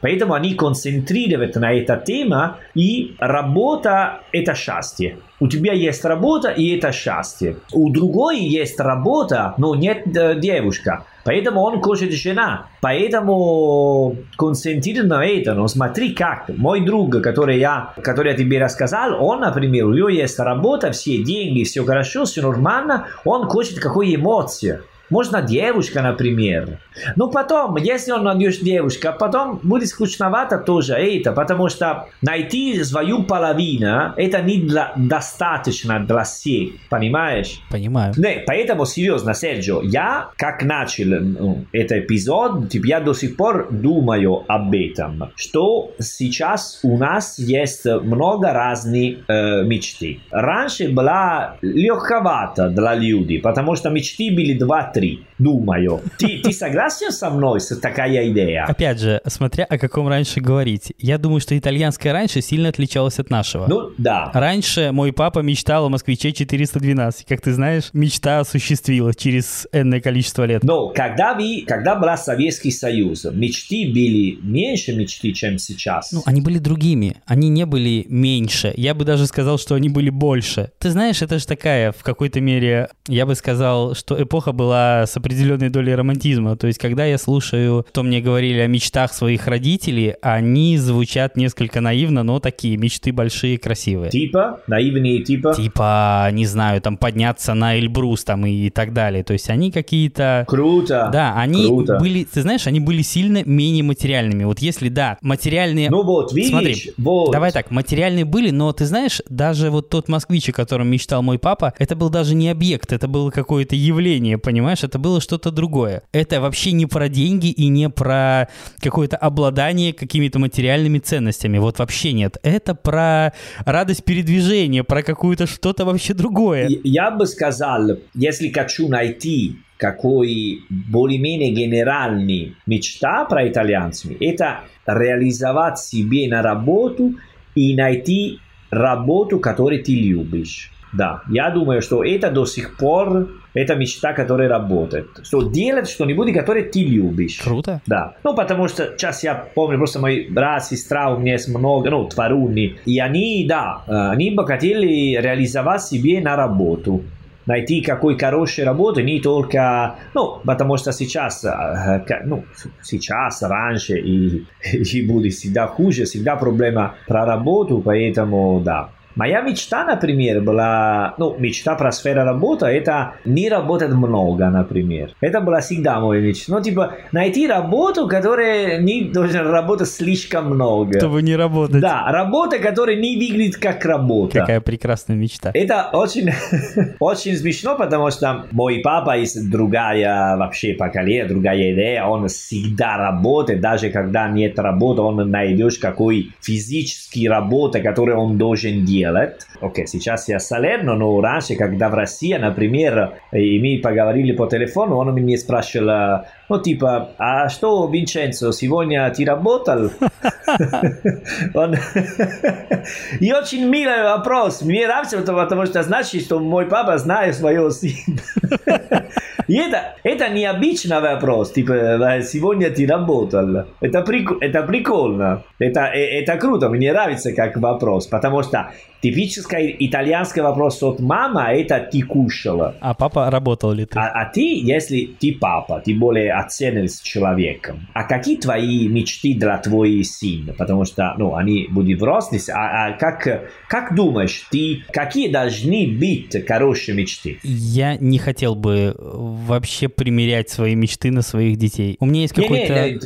[0.01, 5.19] Поэтому они концентрируются на эта тема, и работа– это счастье.
[5.41, 7.57] У тебя есть работа, и это счастье.
[7.73, 11.05] У другой есть работа, но нет э, девушка.
[11.25, 12.67] Поэтому он хочет жена.
[12.81, 15.55] Поэтому концентрируй на это.
[15.55, 16.49] Но смотри как.
[16.49, 21.23] Мой друг, который я, который я тебе рассказал, он, например, у него есть работа, все
[21.23, 23.07] деньги, все хорошо, все нормально.
[23.25, 24.81] Он хочет какой эмоции.
[25.11, 26.79] Можно девушка, например.
[27.17, 32.83] Но потом, если он найдет девушку, а потом будет скучновато тоже это, потому что найти
[32.85, 37.61] свою половину, это не для, достаточно для всех, понимаешь?
[37.71, 38.15] Понимаю.
[38.17, 43.69] Не, поэтому серьезно, Серджио, я как начал ну, этот эпизод, типа, я до сих пор
[43.71, 50.21] думаю об этом, что сейчас у нас есть много разных э, мечты.
[50.31, 54.55] Раньше была легковато для людей, потому что мечты были
[55.01, 56.01] 2-3, думаю.
[56.19, 58.65] Ты, ты согласен со мной с такая идея?
[58.65, 60.93] Опять же, смотря о каком раньше говорить.
[60.99, 63.67] Я думаю, что итальянское раньше сильно отличалось от нашего.
[63.67, 64.31] Ну, да.
[64.35, 67.27] Раньше мой папа мечтал о москвиче 412.
[67.27, 70.63] Как ты знаешь, мечта осуществилась через энное количество лет.
[70.63, 76.13] Но когда, вы, когда был Советский Союз, мечты были меньше мечты, чем сейчас.
[76.13, 78.73] Ну, они были другими, они не были меньше.
[78.77, 80.73] Я бы даже сказал, что они были больше.
[80.79, 85.17] Ты знаешь, это же такая, в какой-то мере, я бы сказал, что эпоха была с
[85.17, 86.57] определенной долей романтизма.
[86.57, 91.81] То есть, когда я слушаю, что мне говорили о мечтах своих родителей, они звучат несколько
[91.81, 94.11] наивно, но такие мечты большие, красивые.
[94.11, 95.55] Типа, наивные типа.
[95.55, 99.25] Типа, не знаю, там подняться на Эльбрус там и так далее.
[99.25, 100.45] То есть они какие-то...
[100.49, 101.11] Круто.
[101.13, 101.99] Да, они Круто.
[101.99, 104.45] были, ты знаешь, они были сильно менее материальными.
[104.45, 105.91] Вот если, да, материальные...
[105.91, 107.33] Ну вот, видишь, Смотри, вот.
[107.33, 111.39] Давай так, материальные были, но ты знаешь, даже вот тот москвич, о котором мечтал мой
[111.39, 114.70] папа, это был даже не объект, это было какое-то явление, понимаешь?
[114.71, 116.03] Понимаешь, это было что-то другое.
[116.13, 118.49] Это вообще не про деньги и не про
[118.81, 121.59] какое-то обладание какими-то материальными ценностями.
[121.59, 122.37] Вот вообще нет.
[122.45, 123.33] Это про
[123.67, 126.69] радость передвижения, про какую-то что-то вообще другое.
[126.85, 136.29] Я бы сказал, если хочу найти какой более-менее генеральный мечта про итальянцев, это реализовать себе
[136.29, 137.15] на работу
[137.57, 138.39] и найти
[138.71, 140.71] работу, которую ты любишь.
[140.93, 145.07] Да, я думаю, что это до сих пор это мечта, которая работает.
[145.23, 147.41] Что делать что-нибудь, которое ты любишь.
[147.43, 147.81] Круто.
[147.87, 148.15] Да.
[148.25, 152.09] Ну, потому что сейчас я помню, просто мой брат, сестра, у меня есть много, ну,
[152.09, 152.77] тваруни.
[152.85, 157.03] И они, да, они бы хотели реализовать себе на работу
[157.47, 161.45] найти какой хорошей работы не только, ну, потому что сейчас,
[162.25, 162.45] ну,
[162.83, 169.85] сейчас, раньше и, и будет всегда хуже, всегда проблема про работу, поэтому, да, Моя мечта,
[169.85, 175.11] например, была, ну, мечта про сферу работы, это не работать много, например.
[175.21, 176.53] Это была всегда моя мечта.
[176.53, 180.99] Ну, типа, найти работу, которая не должна работать слишком много.
[180.99, 181.81] Чтобы не работать.
[181.81, 184.39] Да, работа, которая не выглядит как работа.
[184.39, 185.51] Какая прекрасная мечта.
[185.55, 186.31] Это очень,
[187.01, 192.05] очень смешно, потому что мой папа есть другая вообще поколение, другая идея.
[192.05, 198.85] Он всегда работает, даже когда нет работы, он найдешь какой физический работа, которую он должен
[198.85, 199.47] делать делать.
[199.61, 204.47] Окей, okay, сейчас я Салерно, но раньше, когда в России, например, и мы поговорили по
[204.47, 209.91] телефону, он меня спрашивал, ну, типа, а что, Винченцо, сегодня ты работал?
[213.21, 214.63] И очень милый вопрос.
[214.63, 217.95] Мне нравится, потому что значит, что мой папа знает своего сына.
[219.51, 223.67] И это, это необычный вопрос, типа, сегодня ты работал.
[223.81, 228.71] Это, прик, это прикольно, это, это круто, мне нравится как вопрос, потому что
[229.03, 232.77] типический итальянский вопрос от мама это ты кушала.
[232.81, 233.99] А папа работал ли ты?
[233.99, 237.89] А, а ты, если ты папа, ты более оценен с человеком.
[237.95, 240.55] А какие твои мечты для твоей сына?
[240.57, 242.43] Потому что, ну, они будут взрослые.
[242.53, 247.39] А, а как, как думаешь, ты, какие должны быть хорошие мечты?
[247.43, 251.97] Я не хотел бы вообще примерять свои мечты на своих детей.
[252.01, 252.73] У меня есть какой-то...
[252.73, 253.01] Не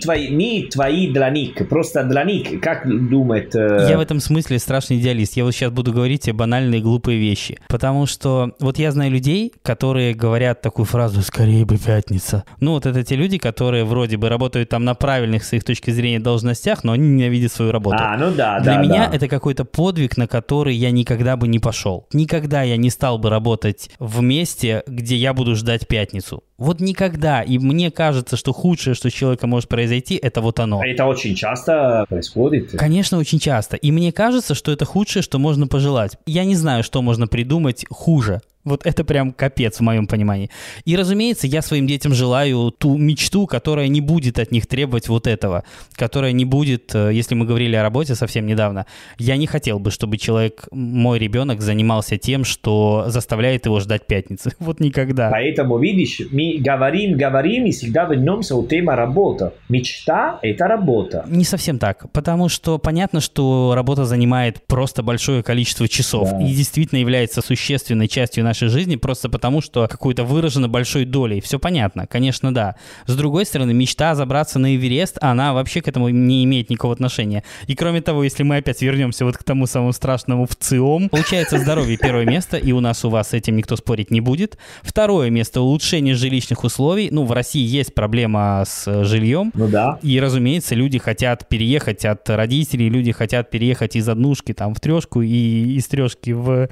[0.00, 3.54] твои, не твои для них, просто для них, как думает...
[3.54, 3.86] Э...
[3.88, 5.36] Я в этом смысле страшный идеалист.
[5.36, 7.58] Я вот сейчас буду говорить тебе банальные глупые вещи.
[7.68, 12.44] Потому что вот я знаю людей, которые говорят такую фразу «скорее бы пятница».
[12.60, 15.90] Ну вот это те люди, которые вроде бы работают там на правильных с их точки
[15.90, 17.98] зрения должностях, но они ненавидят свою работу.
[18.00, 19.16] А, ну да, Для да, меня да.
[19.16, 22.06] это какой-то подвиг, на который я никогда бы не пошел.
[22.12, 26.42] Никогда я не стал бы работать в месте, где я буду ждать пятницу.
[26.58, 27.42] Вот никогда.
[27.42, 30.82] И мне кажется, что худшее, что с человеком может произойти, это вот оно.
[30.82, 32.70] Это очень часто происходит.
[32.72, 33.76] Конечно, очень часто.
[33.76, 36.16] И мне кажется, что это худшее, что можно пожелать.
[36.26, 38.40] Я не знаю, что можно придумать хуже.
[38.66, 40.50] Вот это прям капец в моем понимании.
[40.84, 45.26] И, разумеется, я своим детям желаю ту мечту, которая не будет от них требовать вот
[45.28, 48.86] этого, которая не будет, э, если мы говорили о работе совсем недавно,
[49.18, 54.52] я не хотел бы, чтобы человек, мой ребенок, занимался тем, что заставляет его ждать пятницы.
[54.66, 55.30] Вот никогда.
[55.30, 59.54] Поэтому, видишь, мы говорим, говорим и всегда вернемся у темы работа.
[59.68, 61.24] Мечта– это работа.
[61.28, 66.42] Не совсем так, потому что понятно, что работа занимает просто большое количество часов да.
[66.42, 71.40] и действительно является существенной частью нашей нашей жизни просто потому, что какую-то выражено большой долей.
[71.40, 72.76] Все понятно, конечно, да.
[73.06, 77.42] С другой стороны, мечта забраться на Эверест, она вообще к этому не имеет никакого отношения.
[77.66, 81.58] И кроме того, если мы опять вернемся вот к тому самому страшному в ЦИОМ, получается
[81.58, 84.56] здоровье первое место, и у нас у вас с этим никто спорить не будет.
[84.82, 87.08] Второе место улучшение жилищных условий.
[87.10, 89.52] Ну, в России есть проблема с жильем.
[89.54, 89.98] Ну да.
[90.02, 95.20] И, разумеется, люди хотят переехать от родителей, люди хотят переехать из однушки там в трешку
[95.20, 96.68] и из трешки в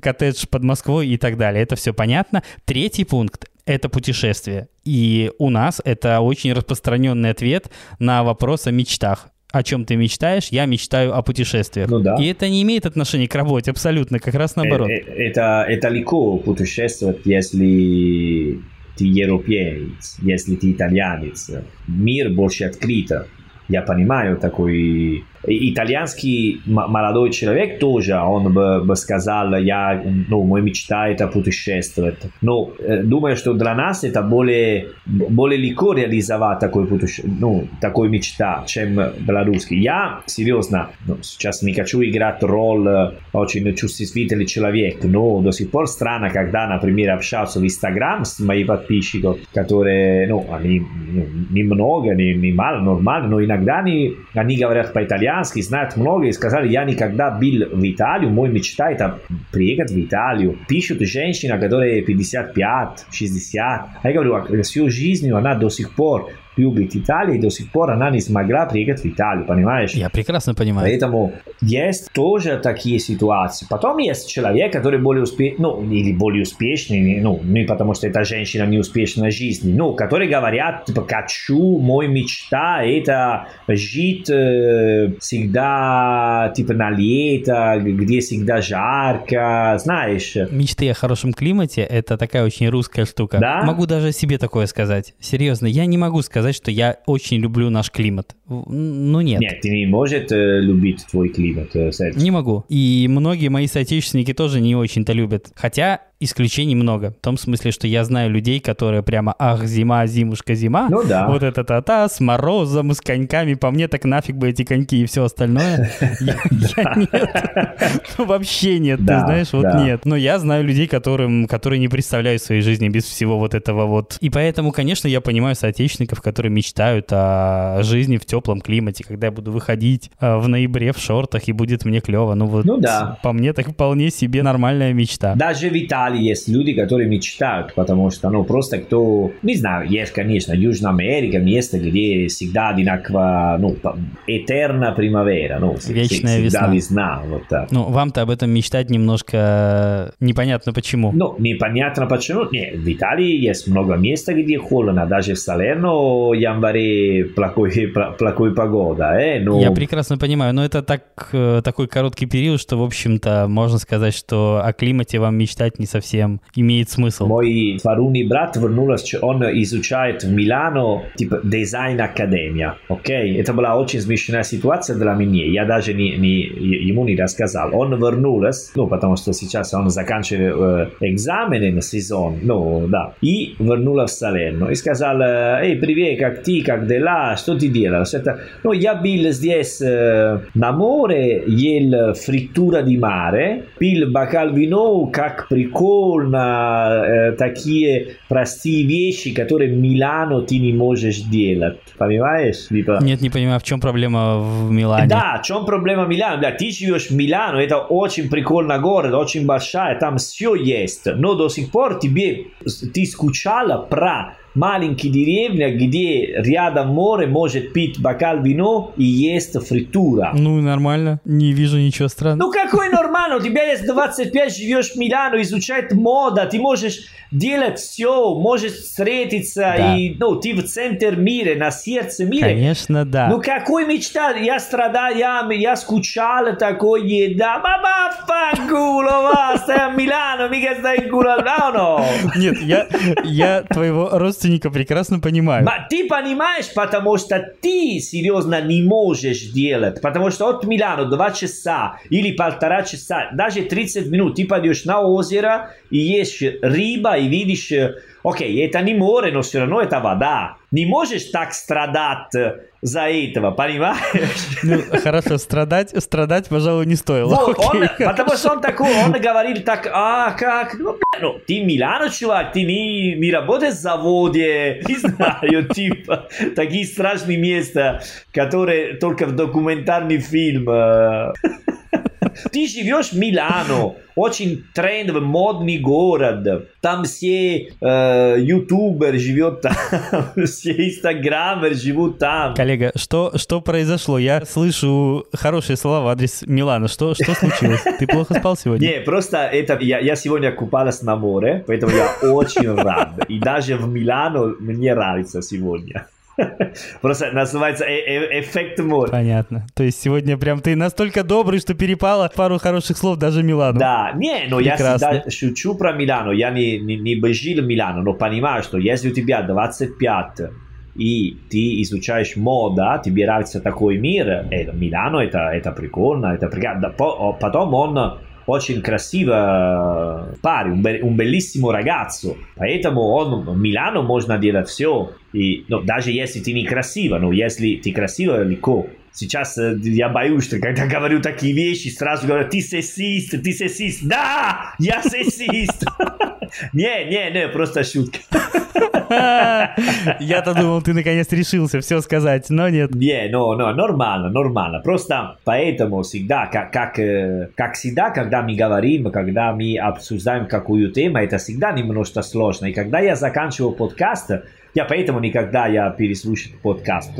[0.00, 1.62] коттедж под Москвой и так далее.
[1.62, 2.42] Это все понятно.
[2.64, 4.68] Третий пункт это путешествие.
[4.84, 10.48] И у нас это очень распространенный ответ на вопрос о мечтах о чем ты мечтаешь,
[10.50, 11.88] я мечтаю о путешествиях.
[11.88, 12.16] Ну, да.
[12.20, 14.88] И это не имеет отношения к работе, абсолютно, как раз наоборот.
[14.88, 18.60] Э, э, это, это легко путешествовать, если
[18.96, 21.50] ты европеец, если ты итальянец.
[21.86, 23.10] Мир больше открыт.
[23.68, 31.08] Я понимаю такой итальянский молодой человек тоже, он бы, бы сказал, я, ну, моя мечта
[31.08, 32.16] это путешествовать.
[32.42, 37.22] Но э, думаю, что для нас это более, более легко реализовать такой, путеше...
[37.24, 39.78] ну, такой мечта, чем для русских.
[39.78, 45.70] Я, серьезно, ну, сейчас не хочу играть роль э, очень чувствительный человек, но до сих
[45.70, 52.14] пор странно, когда, например, общался в Инстаграм с моими подписчиками, которые, ну, они ну, немного,
[52.14, 56.68] не, не мало, нормально, но иногда они, они говорят по-итальянски, американский знают много и сказали,
[56.68, 59.18] я никогда был в Италию, мой мечта это
[59.52, 60.58] приехать в Италию.
[60.66, 63.88] Пишут женщина, которая 55, 60.
[64.02, 67.90] А я говорю, всю жизнь она до сих пор любит Италию, и до сих пор
[67.90, 69.92] она не смогла приехать в Италию, понимаешь?
[69.92, 70.88] Я прекрасно понимаю.
[70.88, 73.66] Поэтому есть тоже такие ситуации.
[73.68, 78.24] Потом есть человек, который более успешный, ну, или более успешный, ну, не потому что эта
[78.24, 85.12] женщина не успешна в жизни, ну, которые говорят, типа, хочу, мой мечта, это жить э,
[85.20, 90.36] всегда, типа, на лето, где всегда жарко, знаешь.
[90.50, 93.38] Мечты о хорошем климате– это такая очень русская штука.
[93.38, 93.62] Да?
[93.62, 95.14] Могу даже себе такое сказать.
[95.20, 98.34] Серьезно, я не могу сказать, что я очень люблю наш климат.
[98.48, 99.40] Ну нет.
[99.40, 101.90] Нет, ты не можешь э, любить твой климат, э.
[102.14, 102.64] Не могу.
[102.68, 105.50] И многие мои соотечественники тоже не очень-то любят.
[105.56, 107.10] Хотя исключений много.
[107.10, 110.88] В том смысле, что я знаю людей, которые прямо «Ах, зима, зимушка, зима».
[110.88, 111.28] Ну да.
[111.28, 113.54] Вот это та-та, с морозом, с коньками.
[113.54, 115.90] По мне так нафиг бы эти коньки и все остальное.
[116.20, 118.00] Я нет.
[118.16, 120.06] Ну, вообще нет, ты знаешь, вот нет.
[120.06, 124.16] Но я знаю людей, которым, которые не представляют своей жизни без всего вот этого вот.
[124.20, 129.30] И поэтому, конечно, я понимаю соотечественников, которые мечтают о жизни в теплом климате, когда я
[129.32, 132.34] буду выходить э, в ноябре в шортах и будет мне клево.
[132.34, 133.18] Ну вот, Ну да.
[133.22, 135.34] по мне так вполне себе нормальная мечта.
[135.34, 139.30] Даже в Италии есть люди, которые мечтают, потому что, ну, просто кто...
[139.42, 143.76] Не знаю, есть, конечно, Южная Америка, место, где всегда одинаково, ну,
[144.26, 146.74] этерна примавера, ну, Вечная всегда весна.
[146.74, 147.70] весна, вот так.
[147.70, 151.12] Ну, вам-то об этом мечтать немножко непонятно почему.
[151.12, 152.46] Ну, непонятно почему.
[152.50, 155.06] Нет, в Италии есть много мест, где холодно.
[155.06, 157.92] Даже в Салерно, январе, плохой,
[158.26, 159.40] пла- плохой погода, э?
[159.40, 161.02] Ну, Я прекрасно понимаю, но это так,
[161.32, 165.86] э, такой короткий период, что, в общем-то, можно сказать, что о климате вам мечтать не
[165.86, 167.26] совсем имеет смысл.
[167.26, 173.36] Мой сварунный брат вернулся, он изучает в Милано типа дизайн академия, окей?
[173.40, 176.40] Это была очень смешная ситуация для меня, я даже не, не,
[176.88, 177.70] ему не рассказал.
[177.72, 183.54] Он вернулся, ну, потому что сейчас он заканчивает э, экзамены на сезон, ну, да, и
[183.58, 188.14] вернулся в Салерно и сказал, эй, привет, как ты, как дела, что ты делаешь?
[188.16, 195.06] Это, ну, я был здесь э, на море, ел фриттура di mare, пил бокал вино,
[195.06, 202.68] как прикольно, э, такие простые вещи, которые в Милано ты не можешь делать, понимаешь?
[202.68, 205.08] Типа, Нет, не понимаю, в чем проблема в Милане.
[205.08, 206.40] да, в чем проблема Милана?
[206.40, 211.06] Да, ты живешь в Милано, это очень прикольный город, очень большая, там все есть.
[211.06, 212.46] Но до сих пор тебе,
[212.94, 220.32] ты скучала про маленькие деревня, где рядом море может пить бокал вино и есть фритура.
[220.34, 222.48] Ну, нормально, не вижу ничего странного.
[222.48, 227.78] Ну какой нормально, у тебя есть 25, живешь в Милано, изучать мода, ты можешь делать
[227.78, 229.96] все, можешь встретиться, Да.
[229.96, 232.46] и ну, ты в центр мира, на сердце мира.
[232.46, 233.28] Конечно, да.
[233.28, 234.30] Ну какой мечта?
[234.32, 237.60] Я страдал, я, я скучал такой еда.
[239.86, 241.36] A Milano, mica stai in culo.
[241.42, 242.04] No, no.
[242.36, 242.86] Нет, я,
[243.24, 245.64] я твоего родственника прекрасно понимаю.
[245.64, 250.00] Ma ты понимаешь, потому что ты серьезно не можешь делать.
[250.00, 255.00] Потому что от Милана 2 часа или полтора часа, даже 30 минут, ты пойдешь на
[255.00, 260.00] озеро и ешь рыба и видишь, э, окей, это не море, но все равно это
[260.00, 260.56] вода.
[260.72, 264.48] Не можешь так страдать э, за этого, понимаешь?
[264.62, 267.34] Ну, хорошо, страдать, страдать, пожалуй, не стоило.
[267.34, 271.62] Вот, он, Окей, потому что он такой, он говорил так, а как, ну, ну, ты
[271.62, 278.02] Милано, чувак, ты не, не работаешь в заводе, не знаю, типа, такие страшные места,
[278.32, 280.68] которые только в документальный фильм.
[282.52, 286.68] Ты живешь в Милано, очень трендовый, модный город.
[286.80, 289.74] Там все э, ютуберы живут там,
[290.46, 292.54] все инстаграмеры живут там.
[292.54, 294.18] Коллега, что, что произошло?
[294.18, 296.88] Я слышу хорошие слова в адрес Милана.
[296.88, 297.82] Что, что случилось?
[297.98, 298.86] Ты плохо спал сегодня?
[298.86, 303.28] Не, просто это я, я сегодня купалась на море, поэтому я очень рад.
[303.28, 306.06] И даже в Милано мне нравится сегодня.
[307.00, 309.10] Просто называется э- э- эффект моря.
[309.10, 309.66] Понятно.
[309.74, 313.78] То есть сегодня прям ты настолько добрый, что перепало пару хороших слов даже Милану.
[313.78, 315.10] Да, не, но я Прекрасно.
[315.10, 316.32] всегда шучу про Милано.
[316.32, 320.50] Я не, не, не бежил в Милано, но понимаю, что если у тебя 25
[320.94, 326.80] и ты изучаешь мода, тебе нравится такой мир, э, Милано это, это прикольно, это прикольно.
[326.80, 327.32] Да, по-
[328.46, 332.36] Потом он очень красиво парень, un, be- un bellissimo ragazzo.
[332.56, 335.12] Поэтому он, в Милано можно делать все.
[335.32, 338.86] И, ну, даже если ты некрасиво, но если ты красиво, легко.
[339.16, 344.00] Сейчас э, я боюсь, что когда говорю такие вещи, сразу говорю, ты сексист, ты сексист.
[344.02, 345.84] Да, я сексист.
[346.72, 348.18] Не, не, не, просто шутка.
[350.20, 352.94] Я-то думал, ты наконец решился все сказать, но нет.
[352.94, 354.80] Не, ну, ну, нормально, нормально.
[354.80, 360.92] Просто поэтому всегда, как, как, э, как всегда, когда мы говорим, когда мы обсуждаем какую
[360.92, 362.66] тему, это всегда немножко сложно.
[362.66, 364.30] И когда я заканчиваю подкаст,
[364.76, 367.12] я поэтому никогда я переслушаю подкаст,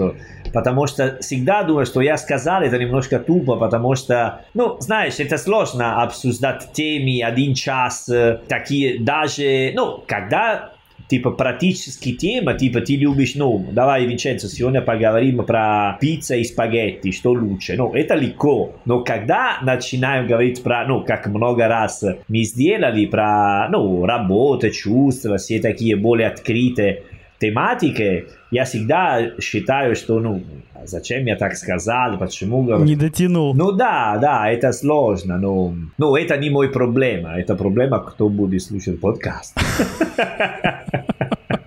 [0.53, 5.39] потому что всегда думаю, что я сказал это немножко тупо, потому что, ну, знаешь, это
[5.39, 8.11] сложно обсуждать темы один час,
[8.47, 10.73] такие даже, ну, когда
[11.09, 17.11] типа практически тема, типа ты любишь, ну, давай, Винченцо, сегодня поговорим про пицца и спагетти,
[17.11, 17.77] что лучше.
[17.79, 18.75] Ну, это легко.
[18.85, 25.39] Но когда начинаем говорить про, ну, как много раз мы сделали, про, ну, работу, чувства,
[25.39, 27.05] все такие более открытые
[27.39, 30.43] тематики, я всегда считаю, что, ну,
[30.85, 32.79] зачем я так сказал, почему...
[32.79, 33.55] Не дотянул.
[33.55, 38.63] Ну да, да, это сложно, но, но это не мой проблема, это проблема, кто будет
[38.63, 39.57] слушать подкаст.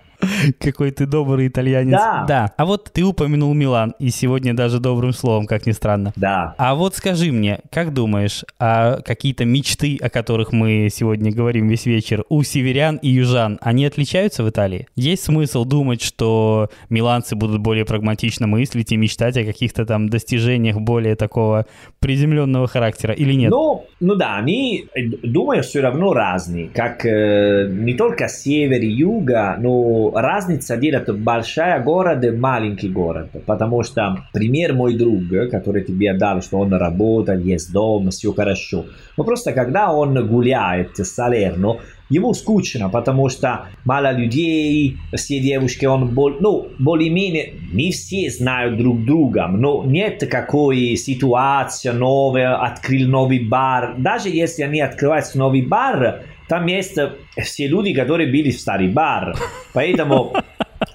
[0.59, 1.91] Какой ты добрый итальянец.
[1.91, 2.25] Да.
[2.27, 2.53] Да.
[2.57, 6.13] А вот ты упомянул Милан, и сегодня даже добрым словом, как ни странно.
[6.15, 6.55] Да.
[6.57, 11.85] А вот скажи мне, как думаешь, а какие-то мечты, о которых мы сегодня говорим весь
[11.85, 14.87] вечер, у северян и южан, они отличаются в Италии?
[14.95, 20.77] Есть смысл думать, что миланцы будут более прагматично мыслить и мечтать о каких-то там достижениях
[20.77, 21.65] более такого
[21.99, 23.51] приземленного характера или нет?
[23.51, 24.87] Ну, ну да, они,
[25.23, 26.69] думаю, все равно разные.
[26.69, 33.29] Как э, не только север и юга, но разница делает большая город и маленький город.
[33.45, 38.85] Потому что пример мой друг, который тебе дал, что он работает, есть дом, все хорошо.
[39.17, 41.77] Но просто когда он гуляет в Салерно,
[42.09, 48.77] ему скучно, потому что мало людей, все девушки, он бол, ну, более-менее, не все знают
[48.77, 53.95] друг друга, но нет какой ситуации новой, открыл новый бар.
[53.97, 56.97] Даже если они открывают новый бар, там есть
[57.43, 59.35] все люди, которые были в старый бар.
[59.73, 60.33] Поэтому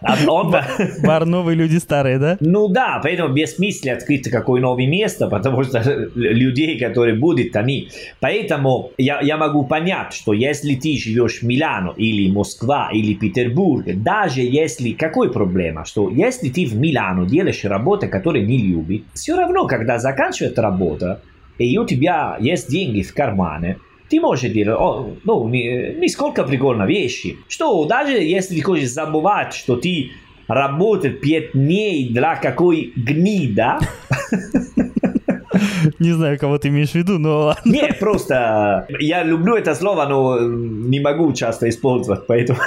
[0.28, 0.54] он...
[1.04, 2.36] Бар новые, люди старые, да?
[2.40, 5.80] Ну да, поэтому бессмысленно открыть какое новое место, потому что
[6.14, 7.88] людей, которые будут, они...
[8.20, 13.86] Поэтому я, я могу понять, что если ты живешь в Милано или Москва или Петербург,
[13.86, 14.90] даже если...
[14.92, 15.84] Какой проблема?
[15.84, 21.22] Что если ты в Милано делаешь работу, которую не любишь, все равно, когда заканчивает работа,
[21.58, 23.78] и у тебя есть деньги в кармане,
[24.08, 28.90] ты можешь делать, о, ну, не, не сколько прикольно вещи, что даже если ты хочешь
[28.90, 30.10] забывать, что ты
[30.46, 33.78] работает 5 дней для какой гнида,
[36.00, 37.70] Не знаю, кого ты имеешь в виду, но ладно.
[37.70, 42.58] Не, просто я люблю это слово, но не могу часто использовать, поэтому...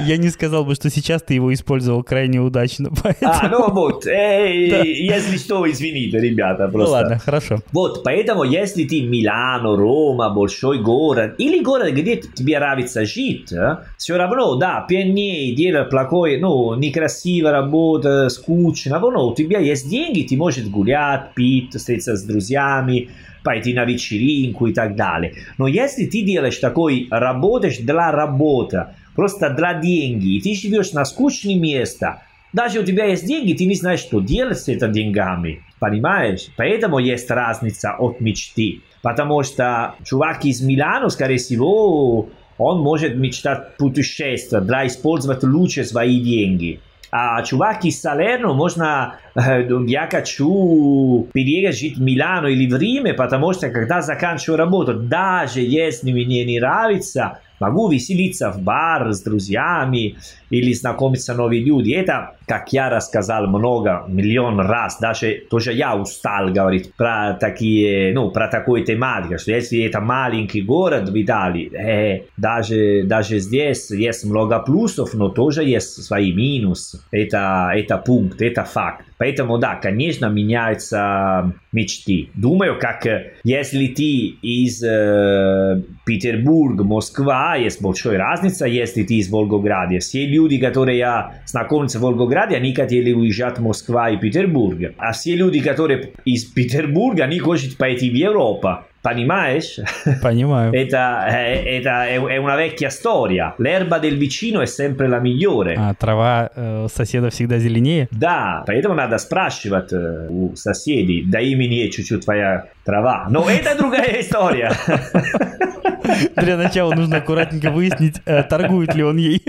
[0.00, 2.90] Я не сказал бы, что сейчас ты его использовал крайне удачно.
[3.02, 3.32] Поэтому...
[3.32, 4.12] А, ну вот, да.
[4.12, 6.86] если что, извините, ребята, просто.
[6.86, 7.58] Ну ладно, хорошо.
[7.72, 13.52] Вот, поэтому если ты Милано, Рома, большой город, или город, где тебе нравится жить,
[13.96, 20.22] все равно, да, пьяней, делать плохое, ну, некрасиво работа, скучно, но у тебя есть деньги,
[20.22, 23.10] ты можешь гулять, пить, встретиться с друзьями,
[23.42, 25.34] пойти на вечеринку и так далее.
[25.58, 31.04] Но если ты делаешь такой, работаешь для работы, просто для деньги, и ты живешь на
[31.04, 35.62] скучное место, даже у тебя есть деньги, ты не знаешь, что делать с этими деньгами.
[35.78, 36.48] Понимаешь?
[36.56, 38.82] Поэтому есть разница от мечты.
[39.00, 46.20] Потому что чувак из Милана, скорее всего, он может мечтать путешествовать, для использовать лучше свои
[46.20, 46.80] деньги.
[47.10, 53.70] А чувак из Салерно, можно, я хочу переехать в Милано или в Риме, потому что
[53.70, 60.16] когда заканчиваю работу, даже если мне не нравится, могу веселиться в бар с друзьями
[60.52, 61.92] или знакомиться новые люди.
[61.92, 68.30] Это, как я рассказал много, миллион раз, даже тоже я устал говорить про такие, ну,
[68.30, 74.24] про такую тематику, что если это маленький город в Италии, э, даже, даже здесь есть
[74.24, 77.00] много плюсов, но тоже есть свои минусы.
[77.10, 79.06] Это, это пункт, это факт.
[79.16, 82.28] Поэтому, да, конечно, меняются мечты.
[82.34, 83.06] Думаю, как
[83.44, 90.00] если ты из э, Петербурга, Москва, есть большая разница, если ты из Волгограда.
[90.00, 94.78] Все люди, которые я знакомился в Волгограде, они хотели уезжать в Москву и Петербург.
[94.98, 98.78] А все люди, которые из Петербурга, они хотят пойти в Европу.
[99.02, 99.80] Понимаешь?
[100.22, 100.72] Понимаю.
[100.72, 103.52] это, это è, una vecchia storia.
[103.58, 105.74] L'erba del vicino è sempre la migliore.
[105.76, 108.08] А трава э, соседа всегда зеленее?
[108.12, 113.26] Да, поэтому надо спрашивать э, у соседей, дай мне чуть-чуть твоя трава.
[113.28, 114.70] Но это другая история.
[116.36, 119.42] Для начала нужно аккуратненько выяснить, э, торгует ли он ей.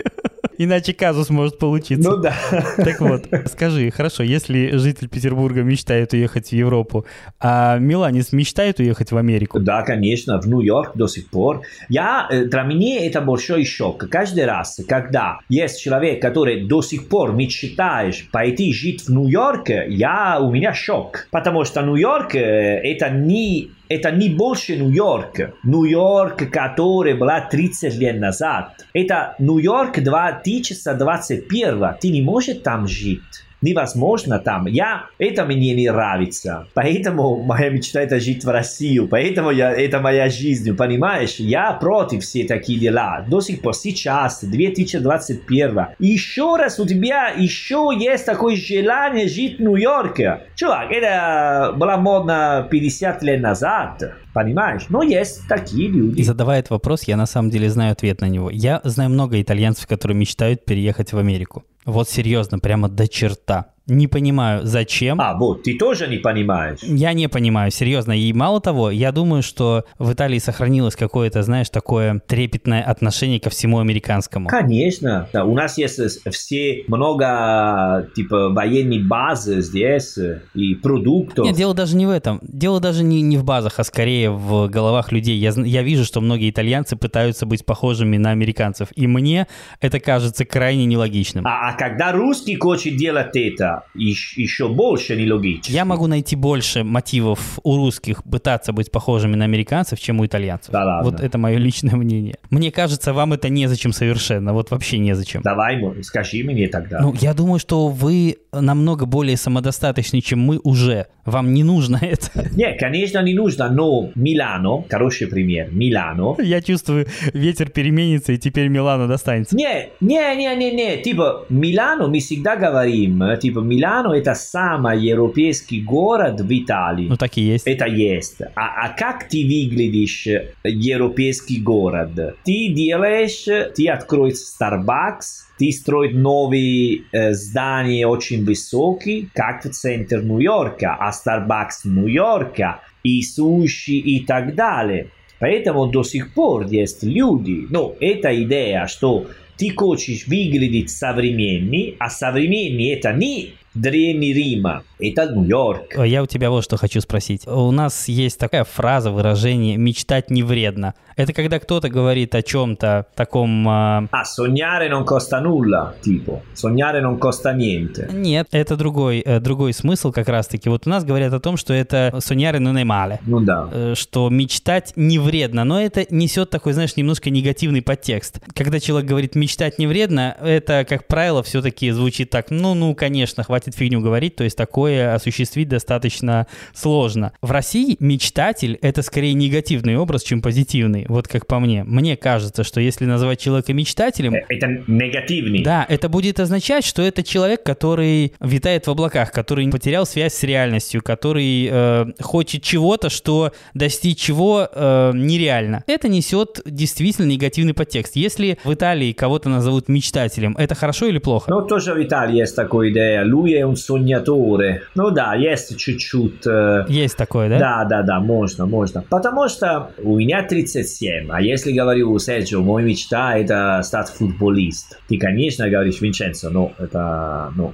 [0.58, 2.10] Иначе казус может получиться.
[2.10, 2.34] Ну да.
[2.78, 7.06] Так вот, скажи, хорошо, если житель Петербурга мечтает уехать в Европу,
[7.40, 9.60] а Миланец мечтает уехать в Америку?
[9.60, 11.62] Да, конечно, в Нью-Йорк до сих пор.
[11.90, 14.10] Я, э, для меня это большой шок.
[14.10, 20.40] Каждый раз, когда есть человек, который до сих пор мечтаешь пойти жить в Нью-Йорк, я,
[20.40, 21.28] у меня шок.
[21.32, 25.56] Потому что Нью-Йорк э, это не это не больше Нью-Йорк.
[25.64, 28.86] Нью-Йорк, который была 30 лет назад.
[28.94, 31.86] Это Нью-Йорк 2021.
[32.00, 33.22] Ты не можешь там жить
[33.64, 34.68] невозможно там.
[34.68, 36.68] Я, это мне не нравится.
[36.74, 39.08] Поэтому моя мечта это жить в Россию.
[39.08, 41.36] Поэтому я, это моя жизнь, понимаешь?
[41.38, 43.26] Я против все такие дела.
[43.28, 45.80] До сих пор, сейчас, 2021.
[46.00, 50.42] Еще раз у тебя еще есть такое желание жить в Нью-Йорке.
[50.56, 54.04] Чувак, это было модно 50 лет назад.
[54.34, 54.86] Понимаешь?
[54.90, 56.24] Но есть такие люди.
[56.24, 58.50] Задавая этот вопрос, я на самом деле знаю ответ на него.
[58.50, 61.64] Я знаю много итальянцев, которые мечтают переехать в Америку.
[61.86, 63.73] Вот серьезно, прямо до черта.
[63.88, 65.20] Не понимаю, зачем.
[65.20, 66.80] А, вот, ты тоже не понимаешь.
[66.84, 68.18] Я не понимаю, серьезно.
[68.18, 73.50] И мало того, я думаю, что в Италии сохранилось какое-то, знаешь, такое трепетное отношение ко
[73.50, 74.48] всему американскому.
[74.48, 75.28] Конечно.
[75.34, 76.00] Да, у нас есть
[76.32, 80.18] все много, типа, военной базы здесь
[80.54, 81.46] и продуктов.
[81.46, 82.40] Нет, дело даже не в этом.
[82.42, 85.38] Дело даже не, не в базах, а скорее в головах людей.
[85.38, 88.90] Я, я вижу, что многие итальянцы пытаются быть похожими на американцев.
[88.96, 89.48] И мне
[89.82, 91.46] это кажется крайне нелогичным.
[91.46, 95.72] А, а когда русский хочет делать это, еще больше нелогично.
[95.72, 100.72] Я могу найти больше мотивов у русских пытаться быть похожими на американцев, чем у итальянцев.
[100.72, 101.12] Да ладно.
[101.12, 102.36] Вот это мое личное мнение.
[102.50, 105.42] Мне кажется, вам это незачем совершенно, вот вообще незачем.
[105.42, 107.00] Давай, скажи мне тогда.
[107.02, 111.08] Ну, я думаю, что вы намного более самодостаточны, чем мы уже.
[111.26, 112.50] Вам не нужно это.
[112.56, 116.36] Нет, конечно, не нужно, но Милано, хороший пример, Милано.
[116.42, 119.56] Я чувствую, ветер переменится, и теперь Милано достанется.
[119.56, 125.82] Не, не, не, не, не, типа, Милано мы всегда говорим, типа, Милано это самый европейский
[125.82, 127.08] город в Италии.
[127.08, 127.68] Ну так и есть.
[127.68, 128.42] Это есть.
[128.56, 130.28] А, а как ты выглядишь
[130.64, 132.36] европейский город?
[132.44, 133.46] Ты делаешь,
[133.76, 141.12] ты откроешь Starbucks, ты строишь новые э, здания очень высокие, как в центре Нью-Йорка, а
[141.12, 145.08] Starbucks Нью-Йорка, и суши и так далее.
[145.40, 149.26] Поэтому до сих пор есть люди, ну, эта идея, что
[149.58, 154.84] ты хочешь выглядеть современный, а современный это не Древний Рима.
[155.00, 155.98] Это Нью-Йорк.
[156.06, 157.48] Я у тебя вот что хочу спросить.
[157.48, 160.94] У нас есть такая фраза, выражение «мечтать не вредно».
[161.16, 163.68] Это когда кто-то говорит о чем-то таком...
[163.68, 166.42] А, а sognare non costa nulla, типа.
[166.56, 168.10] Sognare non costa niente.
[168.12, 170.70] Нет, это другой, э, другой смысл как раз-таки.
[170.70, 173.20] Вот у нас говорят о том, что это sognare non è male.
[173.28, 173.70] Ну да.
[173.72, 178.40] Э, что мечтать не вредно, но это несет такой, знаешь, немножко негативный подтекст.
[178.56, 183.63] Когда человек говорит «мечтать не вредно», это, как правило, все-таки звучит так, ну-ну, конечно, хватит
[183.72, 187.34] фигню говорить, то есть такое осуществить достаточно сложно.
[187.42, 191.84] В России мечтатель— это скорее негативный образ, чем позитивный вот как по мне.
[191.84, 194.34] Мне кажется, что если называть человека мечтателем...
[194.34, 195.64] Э, это негативный.
[195.64, 200.44] Да, это будет означать, что это человек, который витает в облаках, который потерял связь с
[200.44, 205.84] реальностью, который э, хочет чего-то, что достичь чего э, нереально.
[205.88, 208.16] Это несет действительно негативный подтекст.
[208.16, 211.52] Если в Италии кого-то назовут мечтателем, это хорошо или плохо?
[211.52, 213.24] Ну, тоже в Италии есть такая идея.
[213.24, 214.82] Lui è un sognatore.
[214.96, 216.46] Ну да, есть чуть-чуть...
[216.46, 216.86] Э...
[216.88, 217.60] Есть такое, да?
[217.60, 219.04] Да, да, да, можно, можно.
[219.10, 221.32] Потому что у меня 30 7.
[221.32, 225.00] А если говорю, Серджио, моя мечта это стать футболист.
[225.08, 227.74] Ты, конечно, говоришь, Винченцо, но это, ну,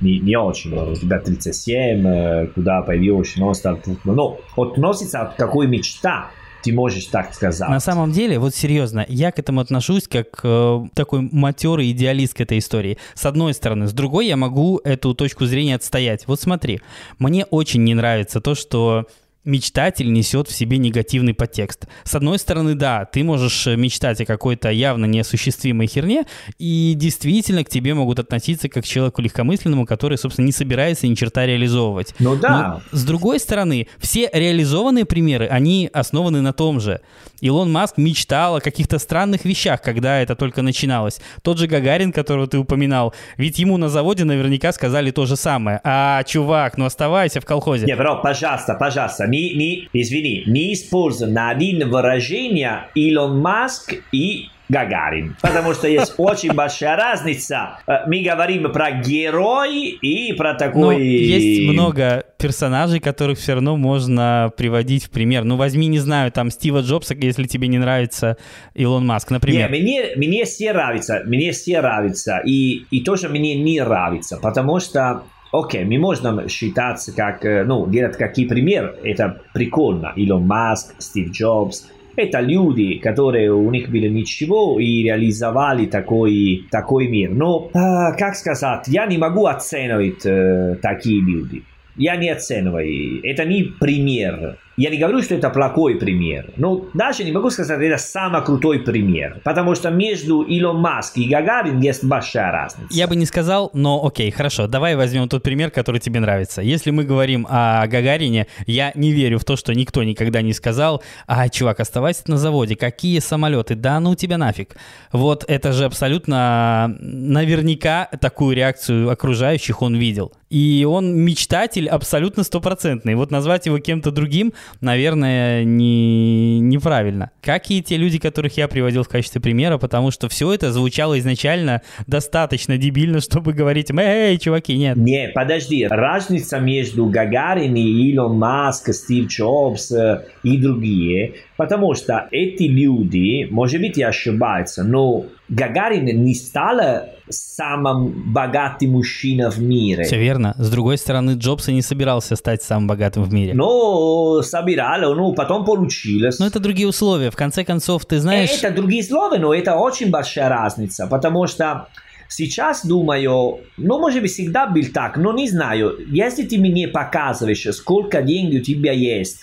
[0.00, 0.72] не, не очень.
[0.72, 4.14] У тебя 37, куда пойдешь, но футболистом.
[4.14, 6.30] Но относится к какой мечта
[6.62, 7.68] ты можешь так сказать.
[7.68, 12.40] На самом деле, вот серьезно, я к этому отношусь как э, такой матерый идеалист к
[12.40, 12.98] этой истории.
[13.14, 13.86] С одной стороны.
[13.86, 16.26] С другой я могу эту точку зрения отстоять.
[16.26, 16.80] Вот смотри,
[17.18, 19.06] мне очень не нравится то, что
[19.44, 21.86] мечтатель несет в себе негативный подтекст.
[22.04, 26.24] С одной стороны, да, ты можешь э, мечтать о какой-то явно неосуществимой херне,
[26.58, 31.14] и действительно к тебе могут относиться как к человеку легкомысленному, который, собственно, не собирается ни
[31.14, 32.14] черта реализовывать.
[32.18, 32.82] Ну да.
[32.92, 37.00] Но, с другой стороны, все реализованные примеры, они основаны на том же.
[37.40, 41.20] Илон Маск мечтал о каких-то странных вещах, когда это только начиналось.
[41.42, 45.80] Тот же Гагарин, которого ты упоминал, ведь ему на заводе наверняка сказали то же самое.
[45.82, 47.86] А, чувак, ну оставайся в колхозе.
[47.86, 54.48] Не, бро, пожалуйста, пожалуйста, не, не, извини, не используй на один выражение Илон Маск и
[54.70, 55.36] Гагарин.
[55.42, 57.80] Потому что есть очень большая разница.
[57.86, 60.80] Э, мы говорим про герой и про такой...
[60.80, 65.44] Но есть много персонажей, которых все равно можно приводить в пример.
[65.44, 68.36] Ну, возьми, не знаю, там Стива Джобса, если тебе не нравится
[68.74, 69.70] Илон Маск, например.
[69.70, 72.40] Не, мне, мне все нравится, мне все нравится.
[72.44, 77.88] И, и тоже мне не нравится, потому что Окей, мы можем считать, как, э, ну,
[77.88, 80.12] делать какие пример, это прикольно.
[80.14, 87.08] Илон Маск, Стив Джобс, это люди, которые у них было ничего и реализовали такой, такой
[87.08, 87.30] мир.
[87.30, 91.64] Но, э, как сказать, я не могу оценивать э, такие люди.
[91.96, 93.20] Я не оцениваю.
[93.24, 94.56] Это не пример.
[94.80, 98.42] Я не говорю, что это плохой пример, но даже не могу сказать, что это самый
[98.42, 102.86] крутой пример, потому что между Илон Маск и Гагарин есть большая разница.
[102.88, 106.62] Я бы не сказал, но окей, хорошо, давай возьмем тот пример, который тебе нравится.
[106.62, 111.02] Если мы говорим о Гагарине, я не верю в то, что никто никогда не сказал,
[111.26, 114.76] а, чувак, оставайся на заводе, какие самолеты, да ну тебя нафиг.
[115.12, 120.32] Вот это же абсолютно наверняка такую реакцию окружающих он видел.
[120.50, 123.14] И он мечтатель абсолютно стопроцентный.
[123.14, 127.30] Вот назвать его кем-то другим, наверное, не, неправильно.
[127.42, 131.18] Как и те люди, которых я приводил в качестве примера, потому что все это звучало
[131.18, 134.96] изначально достаточно дебильно, чтобы говорить, эй, чуваки, нет.
[134.96, 142.26] Не, подожди, разница между Гагарин и Илон Маск, Стив Джобс э, и другие, потому что
[142.30, 146.80] эти люди, может быть, и ошибаются, но Гагарин не стал
[147.28, 150.04] самым богатым мужчиной в мире.
[150.04, 150.54] Все верно.
[150.56, 153.52] С другой стороны, Джобс и не собирался стать самым богатым в мире.
[153.52, 156.38] Но собирал, ну, потом получилось.
[156.38, 157.30] Но это другие условия.
[157.30, 158.48] В конце концов, ты знаешь...
[158.62, 161.88] Это другие условия, но это очень большая разница, потому что
[162.32, 165.96] Сейчас думаю, ну, может быть, всегда был так, но не знаю.
[166.06, 169.42] Если ты мне показываешь, сколько денег у тебя есть,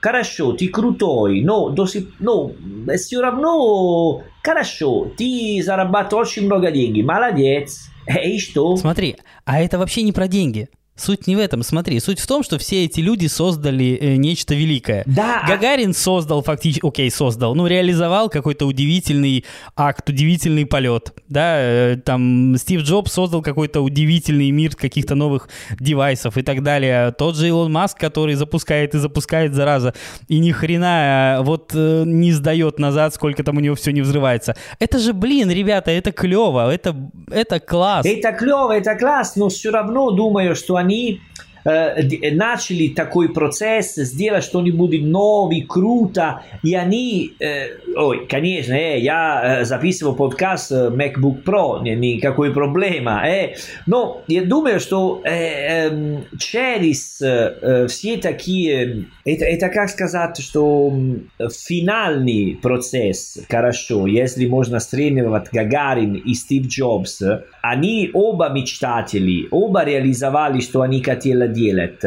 [0.00, 2.52] хорошо, ты крутой, но, до сих, но
[2.96, 7.88] все равно хорошо, ты зарабатываешь очень много денег, молодец.
[8.24, 8.76] И что?
[8.76, 10.68] Смотри, а это вообще не про деньги.
[11.00, 14.54] Суть не в этом, смотри, суть в том, что все эти люди создали э, нечто
[14.54, 15.02] великое.
[15.06, 15.44] Да.
[15.48, 22.54] Гагарин создал фактически, окей, создал, ну реализовал какой-то удивительный акт, удивительный полет, да, э, там
[22.58, 25.48] Стив Джобс создал какой-то удивительный мир каких-то новых
[25.78, 27.12] девайсов и так далее.
[27.12, 29.94] Тот же Илон Маск, который запускает и запускает, зараза,
[30.28, 34.02] и ни хрена э, вот э, не сдает назад, сколько там у него все не
[34.02, 34.54] взрывается.
[34.78, 36.94] Это же, блин, ребята, это клево, это,
[37.30, 38.04] это класс.
[38.04, 41.20] Это клево, это класс, но все равно думаю, что они они
[41.64, 49.64] э, начали такой процесс, сделать что-нибудь новый, круто, и они, э, ой, конечно, э, я
[49.64, 53.56] записываю подкаст MacBook Pro, никакой проблема, э,
[53.86, 60.92] но я думаю, что э, э, через э, все такие, это, это как сказать, что
[61.38, 67.22] финальный процесс, хорошо, если можно сравнивать Гагарин и Стив Джобс,
[67.62, 72.04] они оба мечтатели, оба реализовали, что они хотели делать.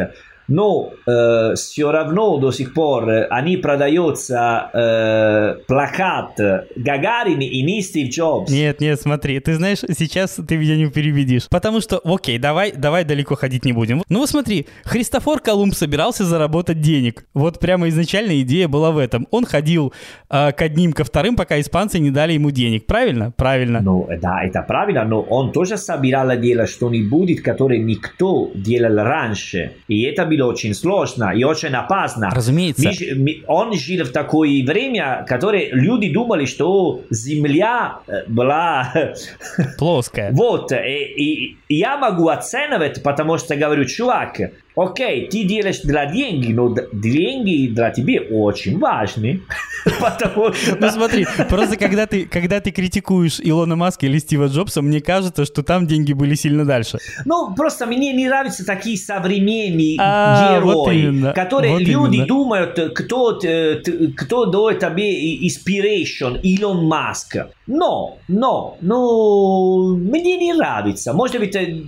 [0.48, 6.38] Но э, все равно до сих пор они продаются э, плакат
[6.76, 8.50] Гагарин и не Стив Джобс.
[8.50, 11.48] Нет, нет, смотри, ты знаешь, сейчас ты меня не переведешь.
[11.48, 14.02] Потому что, окей, давай, давай далеко ходить не будем.
[14.08, 17.26] Ну вот смотри, Христофор Колумб собирался заработать денег.
[17.34, 19.26] Вот прямо изначально идея была в этом.
[19.30, 19.92] Он ходил
[20.30, 22.86] э, к одним, ко вторым, пока испанцы не дали ему денег.
[22.86, 23.32] Правильно?
[23.36, 23.80] Правильно.
[23.80, 29.72] Ну, да, это правильно, но он тоже собирал делать что-нибудь, которое никто делал раньше.
[29.88, 32.30] И это было очень сложно и очень опасно.
[32.30, 32.90] Разумеется.
[33.16, 38.92] Мы, он жил в такое время, которое люди думали, что Земля была...
[39.78, 40.32] Плоская.
[40.32, 44.40] Вот, и, и я могу оценивать, потому что говорю, чувак,
[44.76, 49.42] Окей, ты делаешь для деньги, но деньги для тебя очень важны.
[50.00, 50.76] Потому что...
[50.80, 55.44] Ну смотри, просто когда ты, когда ты критикуешь Илона Маска или Стива Джобса, мне кажется,
[55.44, 56.98] что там деньги были сильно дальше.
[57.24, 63.80] Ну, просто мне не нравятся такие современные а, герои, которые люди думают, кто, э,
[64.16, 67.36] кто дает тебе inspiration, Илон Маск.
[67.66, 71.12] Но, но, ну, мне не нравится.
[71.12, 71.82] Может быть, э,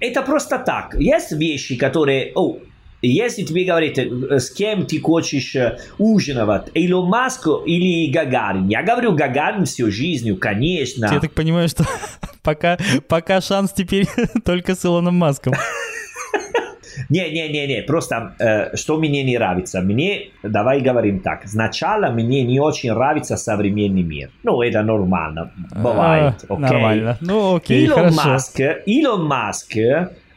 [0.00, 0.96] это просто так.
[0.98, 2.58] Есть вещи, которые, о,
[3.02, 8.82] если тебе говорят, э, с кем ты хочешь э, ужинать, Илон Маск или Гагарин, я
[8.82, 11.08] говорю Гагарин всю жизнь, конечно.
[11.12, 11.84] Я так понимаю, что
[12.42, 14.06] пока, пока шанс теперь
[14.44, 15.54] только с Илоном Маском.
[17.08, 19.80] Не-не-не-не, просто э, что мне не нравится.
[19.80, 24.30] Мне, давай говорим так, сначала мне не очень нравится современный мир.
[24.44, 26.58] Ну, это нормально, бывает, а, окей?
[26.58, 28.28] Нормально, ну окей, Илон хорошо.
[28.28, 29.76] Маск, Илон Маск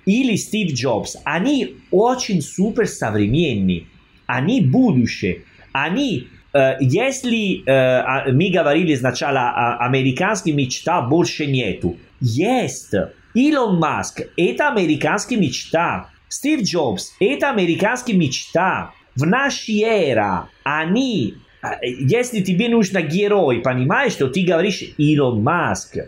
[0.06, 3.86] или Стив Джобс, они очень супер современные.
[4.28, 5.44] Они будущее.
[5.72, 11.98] Они э, если э, а, мы говорили сначала о американской мечта, больше нету.
[12.22, 12.94] Есть.
[13.34, 16.10] Илон Маск– это американская мечта.
[16.30, 18.92] Стив Джобс– это американская мечта.
[19.16, 21.36] В нашей эре они
[21.83, 25.99] если тебе нужно герой, понимаешь, что ты говоришь Илон Маск.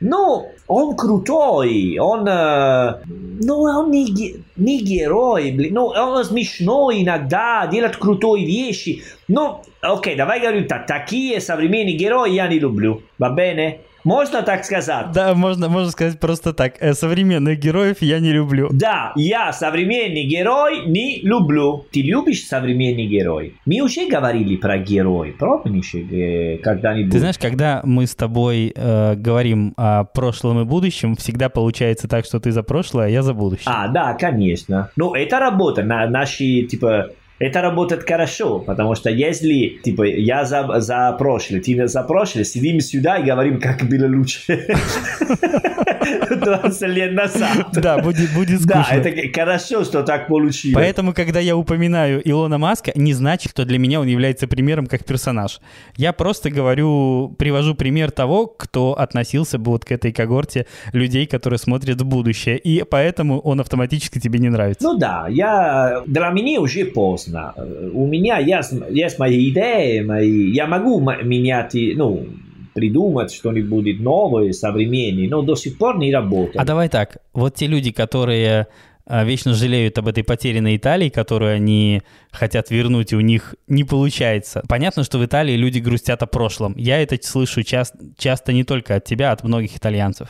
[0.00, 7.96] Ну, он крутой, он, ну, он не, не герой, блин, ну, он смешной иногда, делает
[7.96, 9.02] крутые вещи.
[9.28, 13.80] Ну, окей, давай говорю так, такие современные герои я не люблю, va bene?
[14.03, 15.11] Можно так сказать?
[15.13, 16.75] Да, можно, можно сказать просто так.
[16.79, 18.69] Э, современных героев я не люблю.
[18.71, 21.85] Да, я современный герой не люблю.
[21.91, 23.55] Ты любишь современный герой?
[23.65, 25.35] Мы уже говорили про герой.
[25.37, 27.11] Помнишь э, когда-нибудь?
[27.11, 32.25] Ты знаешь, когда мы с тобой э, говорим о прошлом и будущем, всегда получается так,
[32.25, 33.65] что ты за прошлое, а я за будущее.
[33.67, 34.89] А, да, конечно.
[34.95, 35.83] Ну, это работа.
[35.83, 37.09] На, наши, типа,
[37.39, 42.79] это работает хорошо, потому что если, типа, я за, за прошлое, ты за прошлое, сидим
[42.81, 44.41] сюда и говорим, как было лучше
[45.99, 47.67] 20 лет назад.
[47.73, 48.85] Да, будет, будет скучно.
[48.89, 50.75] Да, это хорошо, что так получилось.
[50.75, 55.05] Поэтому, когда я упоминаю Илона Маска, не значит, что для меня он является примером как
[55.05, 55.59] персонаж.
[55.95, 61.59] Я просто говорю, привожу пример того, кто относился бы вот к этой когорте людей, которые
[61.59, 64.83] смотрят в будущее, и поэтому он автоматически тебе не нравится.
[64.83, 67.53] Ну да, я, для меня уже поздно.
[67.93, 70.51] У меня есть, есть мои идеи, мои...
[70.51, 72.25] я могу менять, ну,
[72.79, 76.55] придумать что-нибудь новое, современное, но до сих пор не работает.
[76.55, 78.67] А давай так, вот те люди, которые
[79.05, 83.83] а, вечно жалеют об этой потерянной Италии, которую они хотят вернуть, и у них не
[83.83, 84.61] получается.
[84.69, 86.73] Понятно, что в Италии люди грустят о прошлом.
[86.77, 90.29] Я это слышу часто, часто не только от тебя, а от многих итальянцев.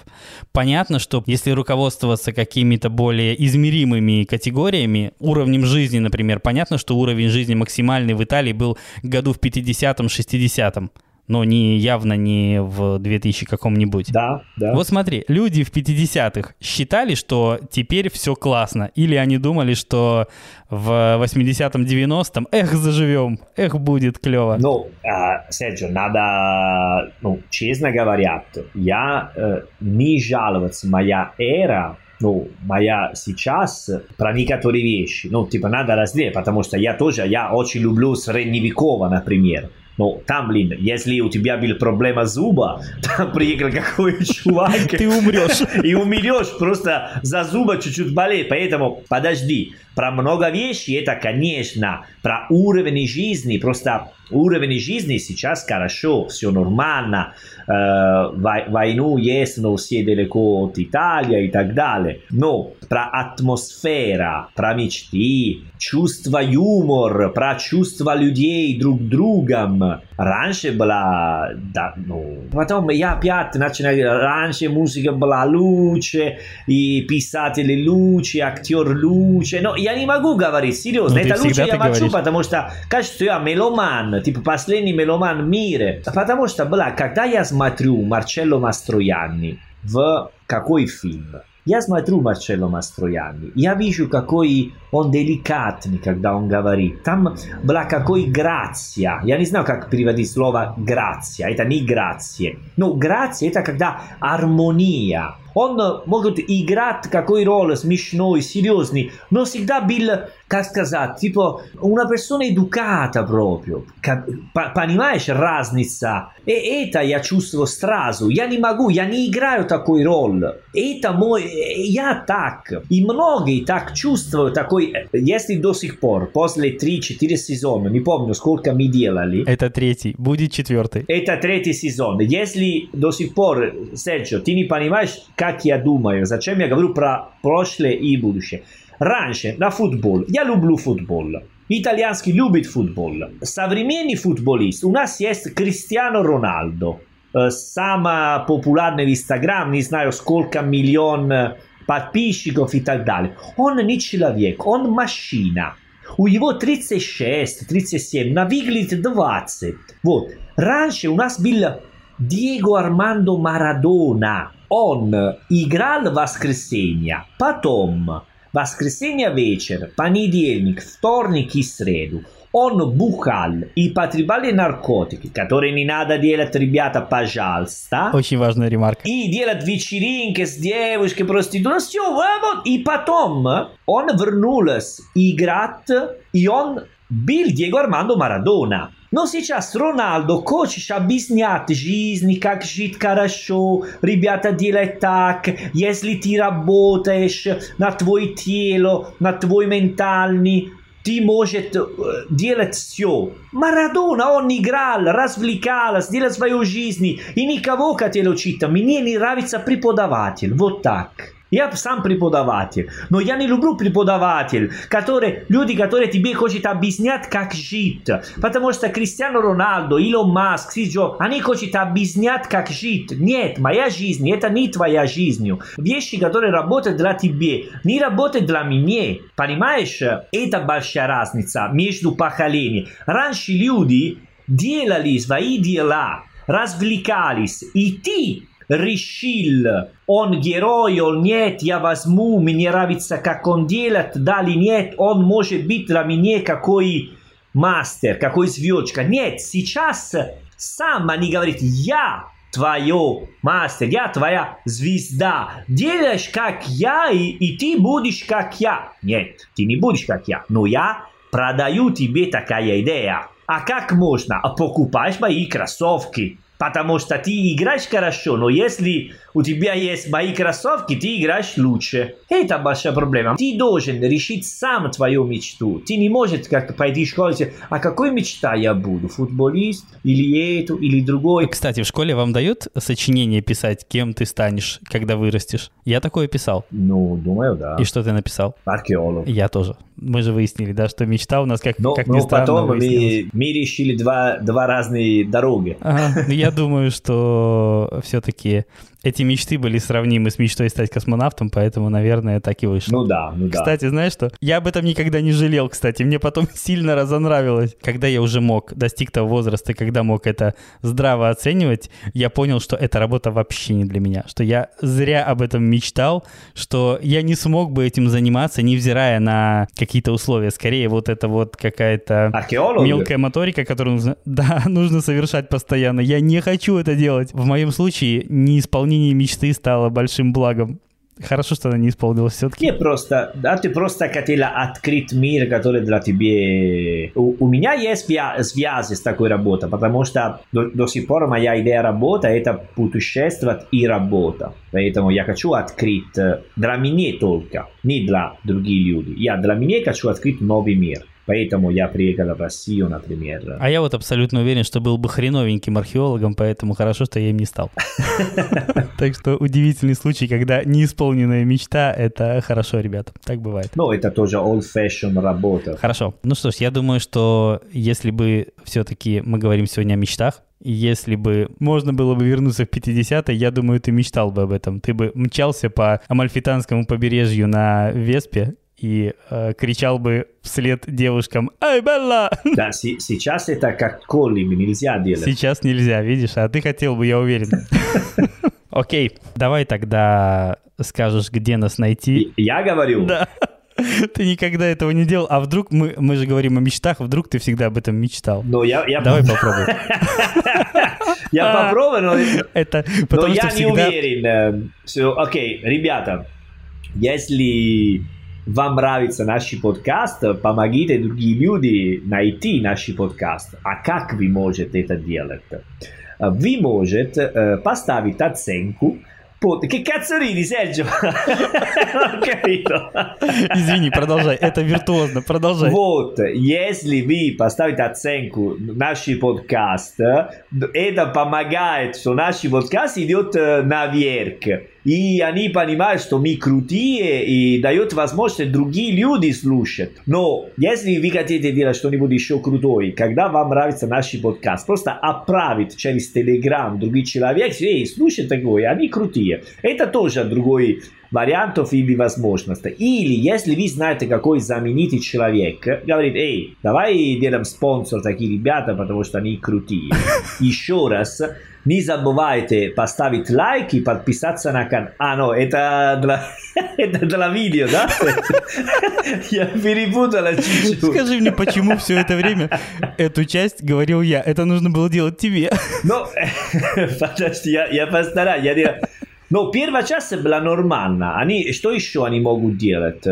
[0.52, 7.54] Понятно, что если руководствоваться какими-то более измеримыми категориями, уровнем жизни, например, понятно, что уровень жизни
[7.54, 10.89] максимальный в Италии был году в 50-м, 60-м
[11.30, 14.12] но не явно не в 2000 каком-нибудь.
[14.12, 14.74] Да, да.
[14.74, 20.28] Вот смотри, люди в 50-х считали, что теперь все классно, или они думали, что
[20.70, 24.58] в 80-м, 90-м, эх, заживем, эх, будет клево.
[24.60, 33.12] Ну, э, Серджио, надо, ну, честно говоря, я э, не жаловаться, моя эра ну, моя
[33.14, 35.30] сейчас про некоторые вещи.
[35.32, 39.70] Ну, типа, надо разделить, потому что я тоже, я очень люблю средневеково, например.
[40.00, 44.88] Но там, блин, если у тебя был проблема зуба, там приехал какой чувак.
[44.89, 45.62] Ты умрешь.
[45.84, 48.47] И умрешь, просто за зуба чуть-чуть болеет.
[48.47, 56.28] Поэтому подожди, про много вещей это, конечно, про уровень жизни, просто уровень жизни сейчас хорошо,
[56.28, 57.34] все нормально,
[57.68, 57.72] э,
[58.70, 62.22] войну есть, но все далеко от Италии и так далее.
[62.30, 70.02] Но про атмосфера, про мечты, чувство юмор, про чувства людей друг другом.
[70.18, 78.39] Раньше была, да, ну, потом я опять начинаю, раньше музыка была лучше, и писатели лучше,
[78.39, 82.12] актер лучше, но я не могу говорить серьезно, ну, это лучше я молчу, говоришь.
[82.12, 87.26] потому что кажется, что я меломан, типа последний меломан в мире, потому что, бля, когда
[87.26, 95.12] я смотрю Марчелло Мастроянни в какой фильм, я смотрю Марчелло Мастроянни, я вижу, какой он
[95.12, 97.04] деликатный, когда он говорит.
[97.04, 99.22] Там была какой грация.
[99.24, 101.50] Я не знаю, как переводить слово грация.
[101.50, 102.56] Это не грация.
[102.76, 105.36] Но грация это когда гармония.
[105.54, 110.10] Он может играть какой роль смешной, серьезный, но всегда был
[110.50, 113.86] как сказать, типа, una persona educata proprio.
[114.54, 116.30] Понимаешь, разница?
[116.45, 118.30] И это я чувствую сразу.
[118.30, 120.43] Я не могу, я не играю такой роль.
[120.74, 121.43] Это мой,
[121.78, 122.74] я так.
[122.89, 128.74] И многие так чувствуют такой, если до сих пор, после 3-4 сезона, не помню, сколько
[128.74, 129.45] мы делали.
[129.47, 131.06] Это третий, будет четвертый.
[131.08, 132.20] Это третий сезон.
[132.22, 137.30] Если до сих пор, Серджио, ты не понимаешь, как я думаю, зачем я говорю про
[137.42, 138.64] прошлое и будущее.
[139.00, 140.26] Раньше на футбол.
[140.28, 141.28] Я люблю футбол.
[141.70, 143.14] Итальянский любит футбол.
[143.42, 144.84] Современный футболист.
[144.84, 147.00] У нас есть Криштиано Роналдо.
[147.52, 149.72] Самый популярный в Инстаграм.
[149.72, 151.32] Не знаю, сколько миллион
[151.88, 153.38] подписчиков и так далее.
[153.56, 155.76] Он не человек, он машина.
[156.18, 159.76] У него 36, 37, на выглядит 20.
[160.04, 160.32] Вот.
[160.58, 161.80] Раньше у нас был
[162.18, 164.52] Диего Армандо Марадона.
[164.70, 165.13] Он
[165.49, 167.26] играл в воскресенье.
[167.38, 172.24] Потом воскресенье вечер, понедельник, вторник и среду.
[172.51, 178.09] Он бухал и потреблял наркотики, которые не надо делать, ребята, пожалуйста.
[178.11, 179.01] Очень важная ремарка.
[179.03, 182.65] И делать вечеринки с девушкой, проституткой, все, вот.
[182.65, 183.45] И потом
[183.86, 185.89] он вернулся играть,
[186.34, 188.91] и он бил Диего Армандо Марадона.
[189.12, 197.47] Но сейчас Роналдо хочешь объяснять жизнь, как жить хорошо, ребята делать так, если ты работаешь
[197.80, 200.72] на твой тело, на твой ментальный,
[201.03, 201.76] ты может
[202.30, 203.32] делать все.
[203.51, 208.62] Марадона, он играл, развлекал, сделал свою жизнь, и никого хотел учить.
[208.62, 211.10] Мне не нравится преподаватель, вот так.
[211.52, 217.54] Я сам преподаватель, но я не люблю преподаватель, которые, люди, которые тебе хотят объяснять, как
[217.54, 218.08] жить.
[218.41, 223.12] Потому что Кристиано Роналдо, Илон Маск, Сиджо, они хотят объяснять, как жить.
[223.12, 225.50] Нет, моя жизнь, это не твоя жизнь.
[225.78, 229.18] Вещи, которые работают для тебя, не работают для меня.
[229.36, 230.02] Понимаешь?
[230.32, 232.89] Это большая разница между поколениями.
[233.06, 242.39] Раньше люди делали свои дела, развлекались, и ты решил, он герой, он нет, я возьму,
[242.39, 247.11] мне нравится, как он делает, да или нет, он может быть для меня какой
[247.53, 249.03] мастер, какой звездочка.
[249.03, 250.15] Нет, сейчас
[250.55, 255.63] сам они говорят, я твое мастер, я твоя звезда.
[255.67, 258.93] Делаешь как я, и, и ты будешь как я.
[259.01, 263.28] Нет, ты не будешь как я, но я продаю тебе такая идея.
[263.45, 264.41] А как можно?
[264.57, 266.39] Покупаешь мои кроссовки.
[266.60, 272.16] Потому что ты играешь хорошо, но если у тебя есть мои кроссовки, ты играешь лучше.
[272.30, 273.36] Это большая проблема.
[273.38, 275.82] Ты должен решить сам твою мечту.
[275.86, 279.08] Ты не можешь как пойти в школу и сказать, а какой мечта я буду?
[279.08, 279.86] Футболист?
[280.04, 281.48] Или эту, или другой?
[281.48, 285.72] Кстати, в школе вам дают сочинение писать, кем ты станешь, когда вырастешь?
[285.86, 286.66] Я такое писал.
[286.72, 287.78] Ну, думаю, да.
[287.80, 288.56] И что ты написал?
[288.66, 289.28] Археолог.
[289.28, 289.76] Я тоже.
[289.98, 292.68] Мы же выяснили, да, что мечта у нас как, но, как но ни странно потом
[292.70, 295.78] мы, мы решили два, два разные дороги.
[295.82, 298.66] Ага, ну, я думаю, что все-таки
[299.04, 302.91] эти мечты были сравнимы с мечтой стать космонавтом, поэтому, наверное, так и вышло.
[302.91, 303.60] Ну да, ну да.
[303.60, 304.30] Кстати, знаешь что?
[304.41, 306.04] Я об этом никогда не жалел, кстати.
[306.04, 307.78] Мне потом сильно разонравилось.
[307.82, 312.76] Когда я уже мог, достиг того возраста, когда мог это здраво оценивать, я понял, что
[312.76, 314.26] эта работа вообще не для меня.
[314.28, 319.68] Что я зря об этом мечтал, что я не смог бы этим заниматься, невзирая на
[319.78, 320.52] какие-то условия.
[320.52, 322.86] Скорее, вот это вот какая-то Археолог?
[322.86, 326.02] мелкая моторика, которую нужно, да, нужно совершать постоянно.
[326.02, 327.30] Я не хочу это делать.
[327.34, 328.26] В моем случае
[328.90, 330.80] неисполнение мечты стало большим благом.
[331.22, 332.66] Хорошо, что она не исполнилась все-таки.
[332.66, 337.12] Не просто, да, ты просто хотела открыть мир, который для тебя...
[337.14, 341.28] У, у меня есть свя- связи с такой работой, потому что до, до сих пор
[341.28, 344.54] моя идея работы это путешествовать и работа.
[344.72, 346.14] Поэтому я хочу открыть
[346.56, 349.16] для меня только, не для других людей.
[349.18, 351.04] Я для меня хочу открыть новый мир.
[351.30, 353.58] Поэтому я приехал в Россию, например.
[353.60, 357.38] А я вот абсолютно уверен, что был бы хреновеньким археологом, поэтому хорошо, что я им
[357.38, 357.70] не стал.
[358.98, 363.14] Так что удивительный случай, когда неисполненная мечта— это хорошо, ребята.
[363.24, 363.70] Так бывает.
[363.76, 365.78] Ну, это тоже old-fashion работа.
[365.78, 366.16] Хорошо.
[366.24, 371.16] Ну что ж, я думаю, что если бы все-таки мы говорим сегодня о мечтах, если
[371.16, 374.82] бы можно было бы вернуться в 50-е, я думаю, ты мечтал бы об этом.
[374.82, 381.82] Ты бы мчался по Амальфитанскому побережью на Веспе и э, кричал бы вслед девушкам «Эй,
[381.82, 385.26] Белла!» Да, си- сейчас это как коллинг, нельзя делать.
[385.26, 387.50] Сейчас нельзя, видишь, а ты хотел бы, я уверен.
[388.70, 392.32] Окей, давай тогда скажешь, где нас найти.
[392.38, 393.06] Я говорю?
[393.06, 393.28] Да.
[394.14, 397.40] Ты никогда этого не делал, а вдруг мы, мы же говорим о мечтах, вдруг ты
[397.40, 398.44] всегда об этом мечтал.
[398.44, 399.00] Но я, я...
[399.00, 399.74] Давай попробуй.
[401.32, 403.88] Я попробую, но, Это потому я что не всегда...
[403.88, 404.74] уверен.
[404.86, 406.28] So, Окей, ребята,
[406.96, 408.04] если
[408.46, 413.56] вам нравится наш подкаст, помогите другим людям найти наш подкаст.
[413.64, 415.42] А как вы можете это делать?
[416.20, 418.98] Вы можете поставить оценку
[419.40, 419.68] под...
[419.68, 420.86] Che cazzo ridi, Sergio?
[421.94, 422.92] Non ho capito.
[423.56, 424.36] Извини, продолжай.
[424.36, 425.70] Это виртуозно, продолжай.
[425.72, 434.66] Вот, если вы поставите оценку наш подкаст, это помогает, что наш подкаст идет наверх.
[434.84, 439.92] И они понимают, что мы крутые и дает возможность другие люди слушать.
[440.06, 445.76] Но если вы хотите делать что-нибудь еще крутое, когда вам нравится наш подкаст, просто отправить
[445.78, 449.44] через Telegram других человек, эй, слушай такое, они крутые.
[449.62, 452.70] Это тоже другой вариантов или возможностей.
[452.70, 459.04] Или если вы знаете, какой знаменитый человек, говорит, эй, давай делаем спонсор такие ребята, потому
[459.04, 459.92] что они крутые.
[460.40, 461.22] Еще раз,
[461.66, 464.91] не забывайте поставить лайк и подписаться на канал.
[464.97, 466.24] А, ну, это для,
[466.78, 467.89] это для видео, да?
[469.30, 470.84] Я перепутал чуть-чуть.
[470.84, 472.49] Скажи мне, почему все это время
[472.97, 474.22] эту часть говорил я?
[474.22, 475.51] Это нужно было делать тебе.
[475.84, 476.05] Ну,
[476.99, 478.43] подожди, я, я постараюсь.
[478.43, 478.82] Я делаю...
[479.30, 481.18] Но первая часть была нормальна.
[481.18, 483.05] Они, что еще они могут делать?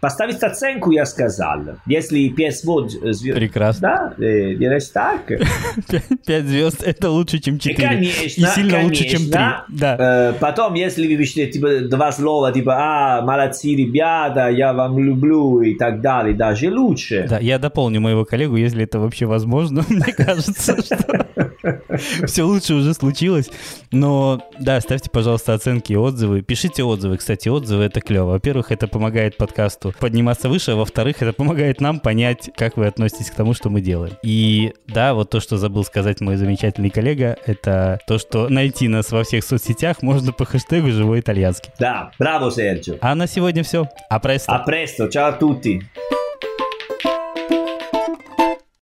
[0.00, 1.60] Поставить оценку я сказал.
[1.86, 3.34] Если 5 звезд...
[3.34, 4.14] Прекрасно.
[4.16, 5.26] Да, э, делаешь так.
[6.26, 7.76] 5 звезд это лучше, чем 4.
[7.76, 8.82] Конечно, И сильно конечно.
[8.82, 9.30] лучше, чем 3.
[9.30, 9.96] Да.
[9.98, 15.60] Э, потом, если вы пишете типа, два слова, типа, а, молодцы, ребята, я вам люблю
[15.60, 17.26] и так далее, даже лучше.
[17.28, 19.84] Да, я дополню моего коллегу, если это вообще возможно.
[19.88, 21.26] Мне кажется, что
[22.26, 23.50] все лучше уже случилось.
[23.92, 26.40] Но да, ставьте, пожалуйста, оценки и отзывы.
[26.40, 27.18] Пишите отзывы.
[27.18, 28.30] Кстати, отзывы это клево.
[28.30, 33.30] Во-первых, это помогает подкасту подниматься выше, а во-вторых, это помогает нам понять, как вы относитесь
[33.30, 34.14] к тому, что мы делаем.
[34.22, 39.10] И да, вот то, что забыл сказать мой замечательный коллега, это то, что найти нас
[39.10, 41.72] во всех соцсетях можно по хэштегу «Живой итальянский».
[41.78, 42.96] Да, браво, Серджио.
[43.00, 43.88] А на сегодня все.
[44.08, 44.64] А престо.
[44.66, 45.80] Presto, ciao a tutti.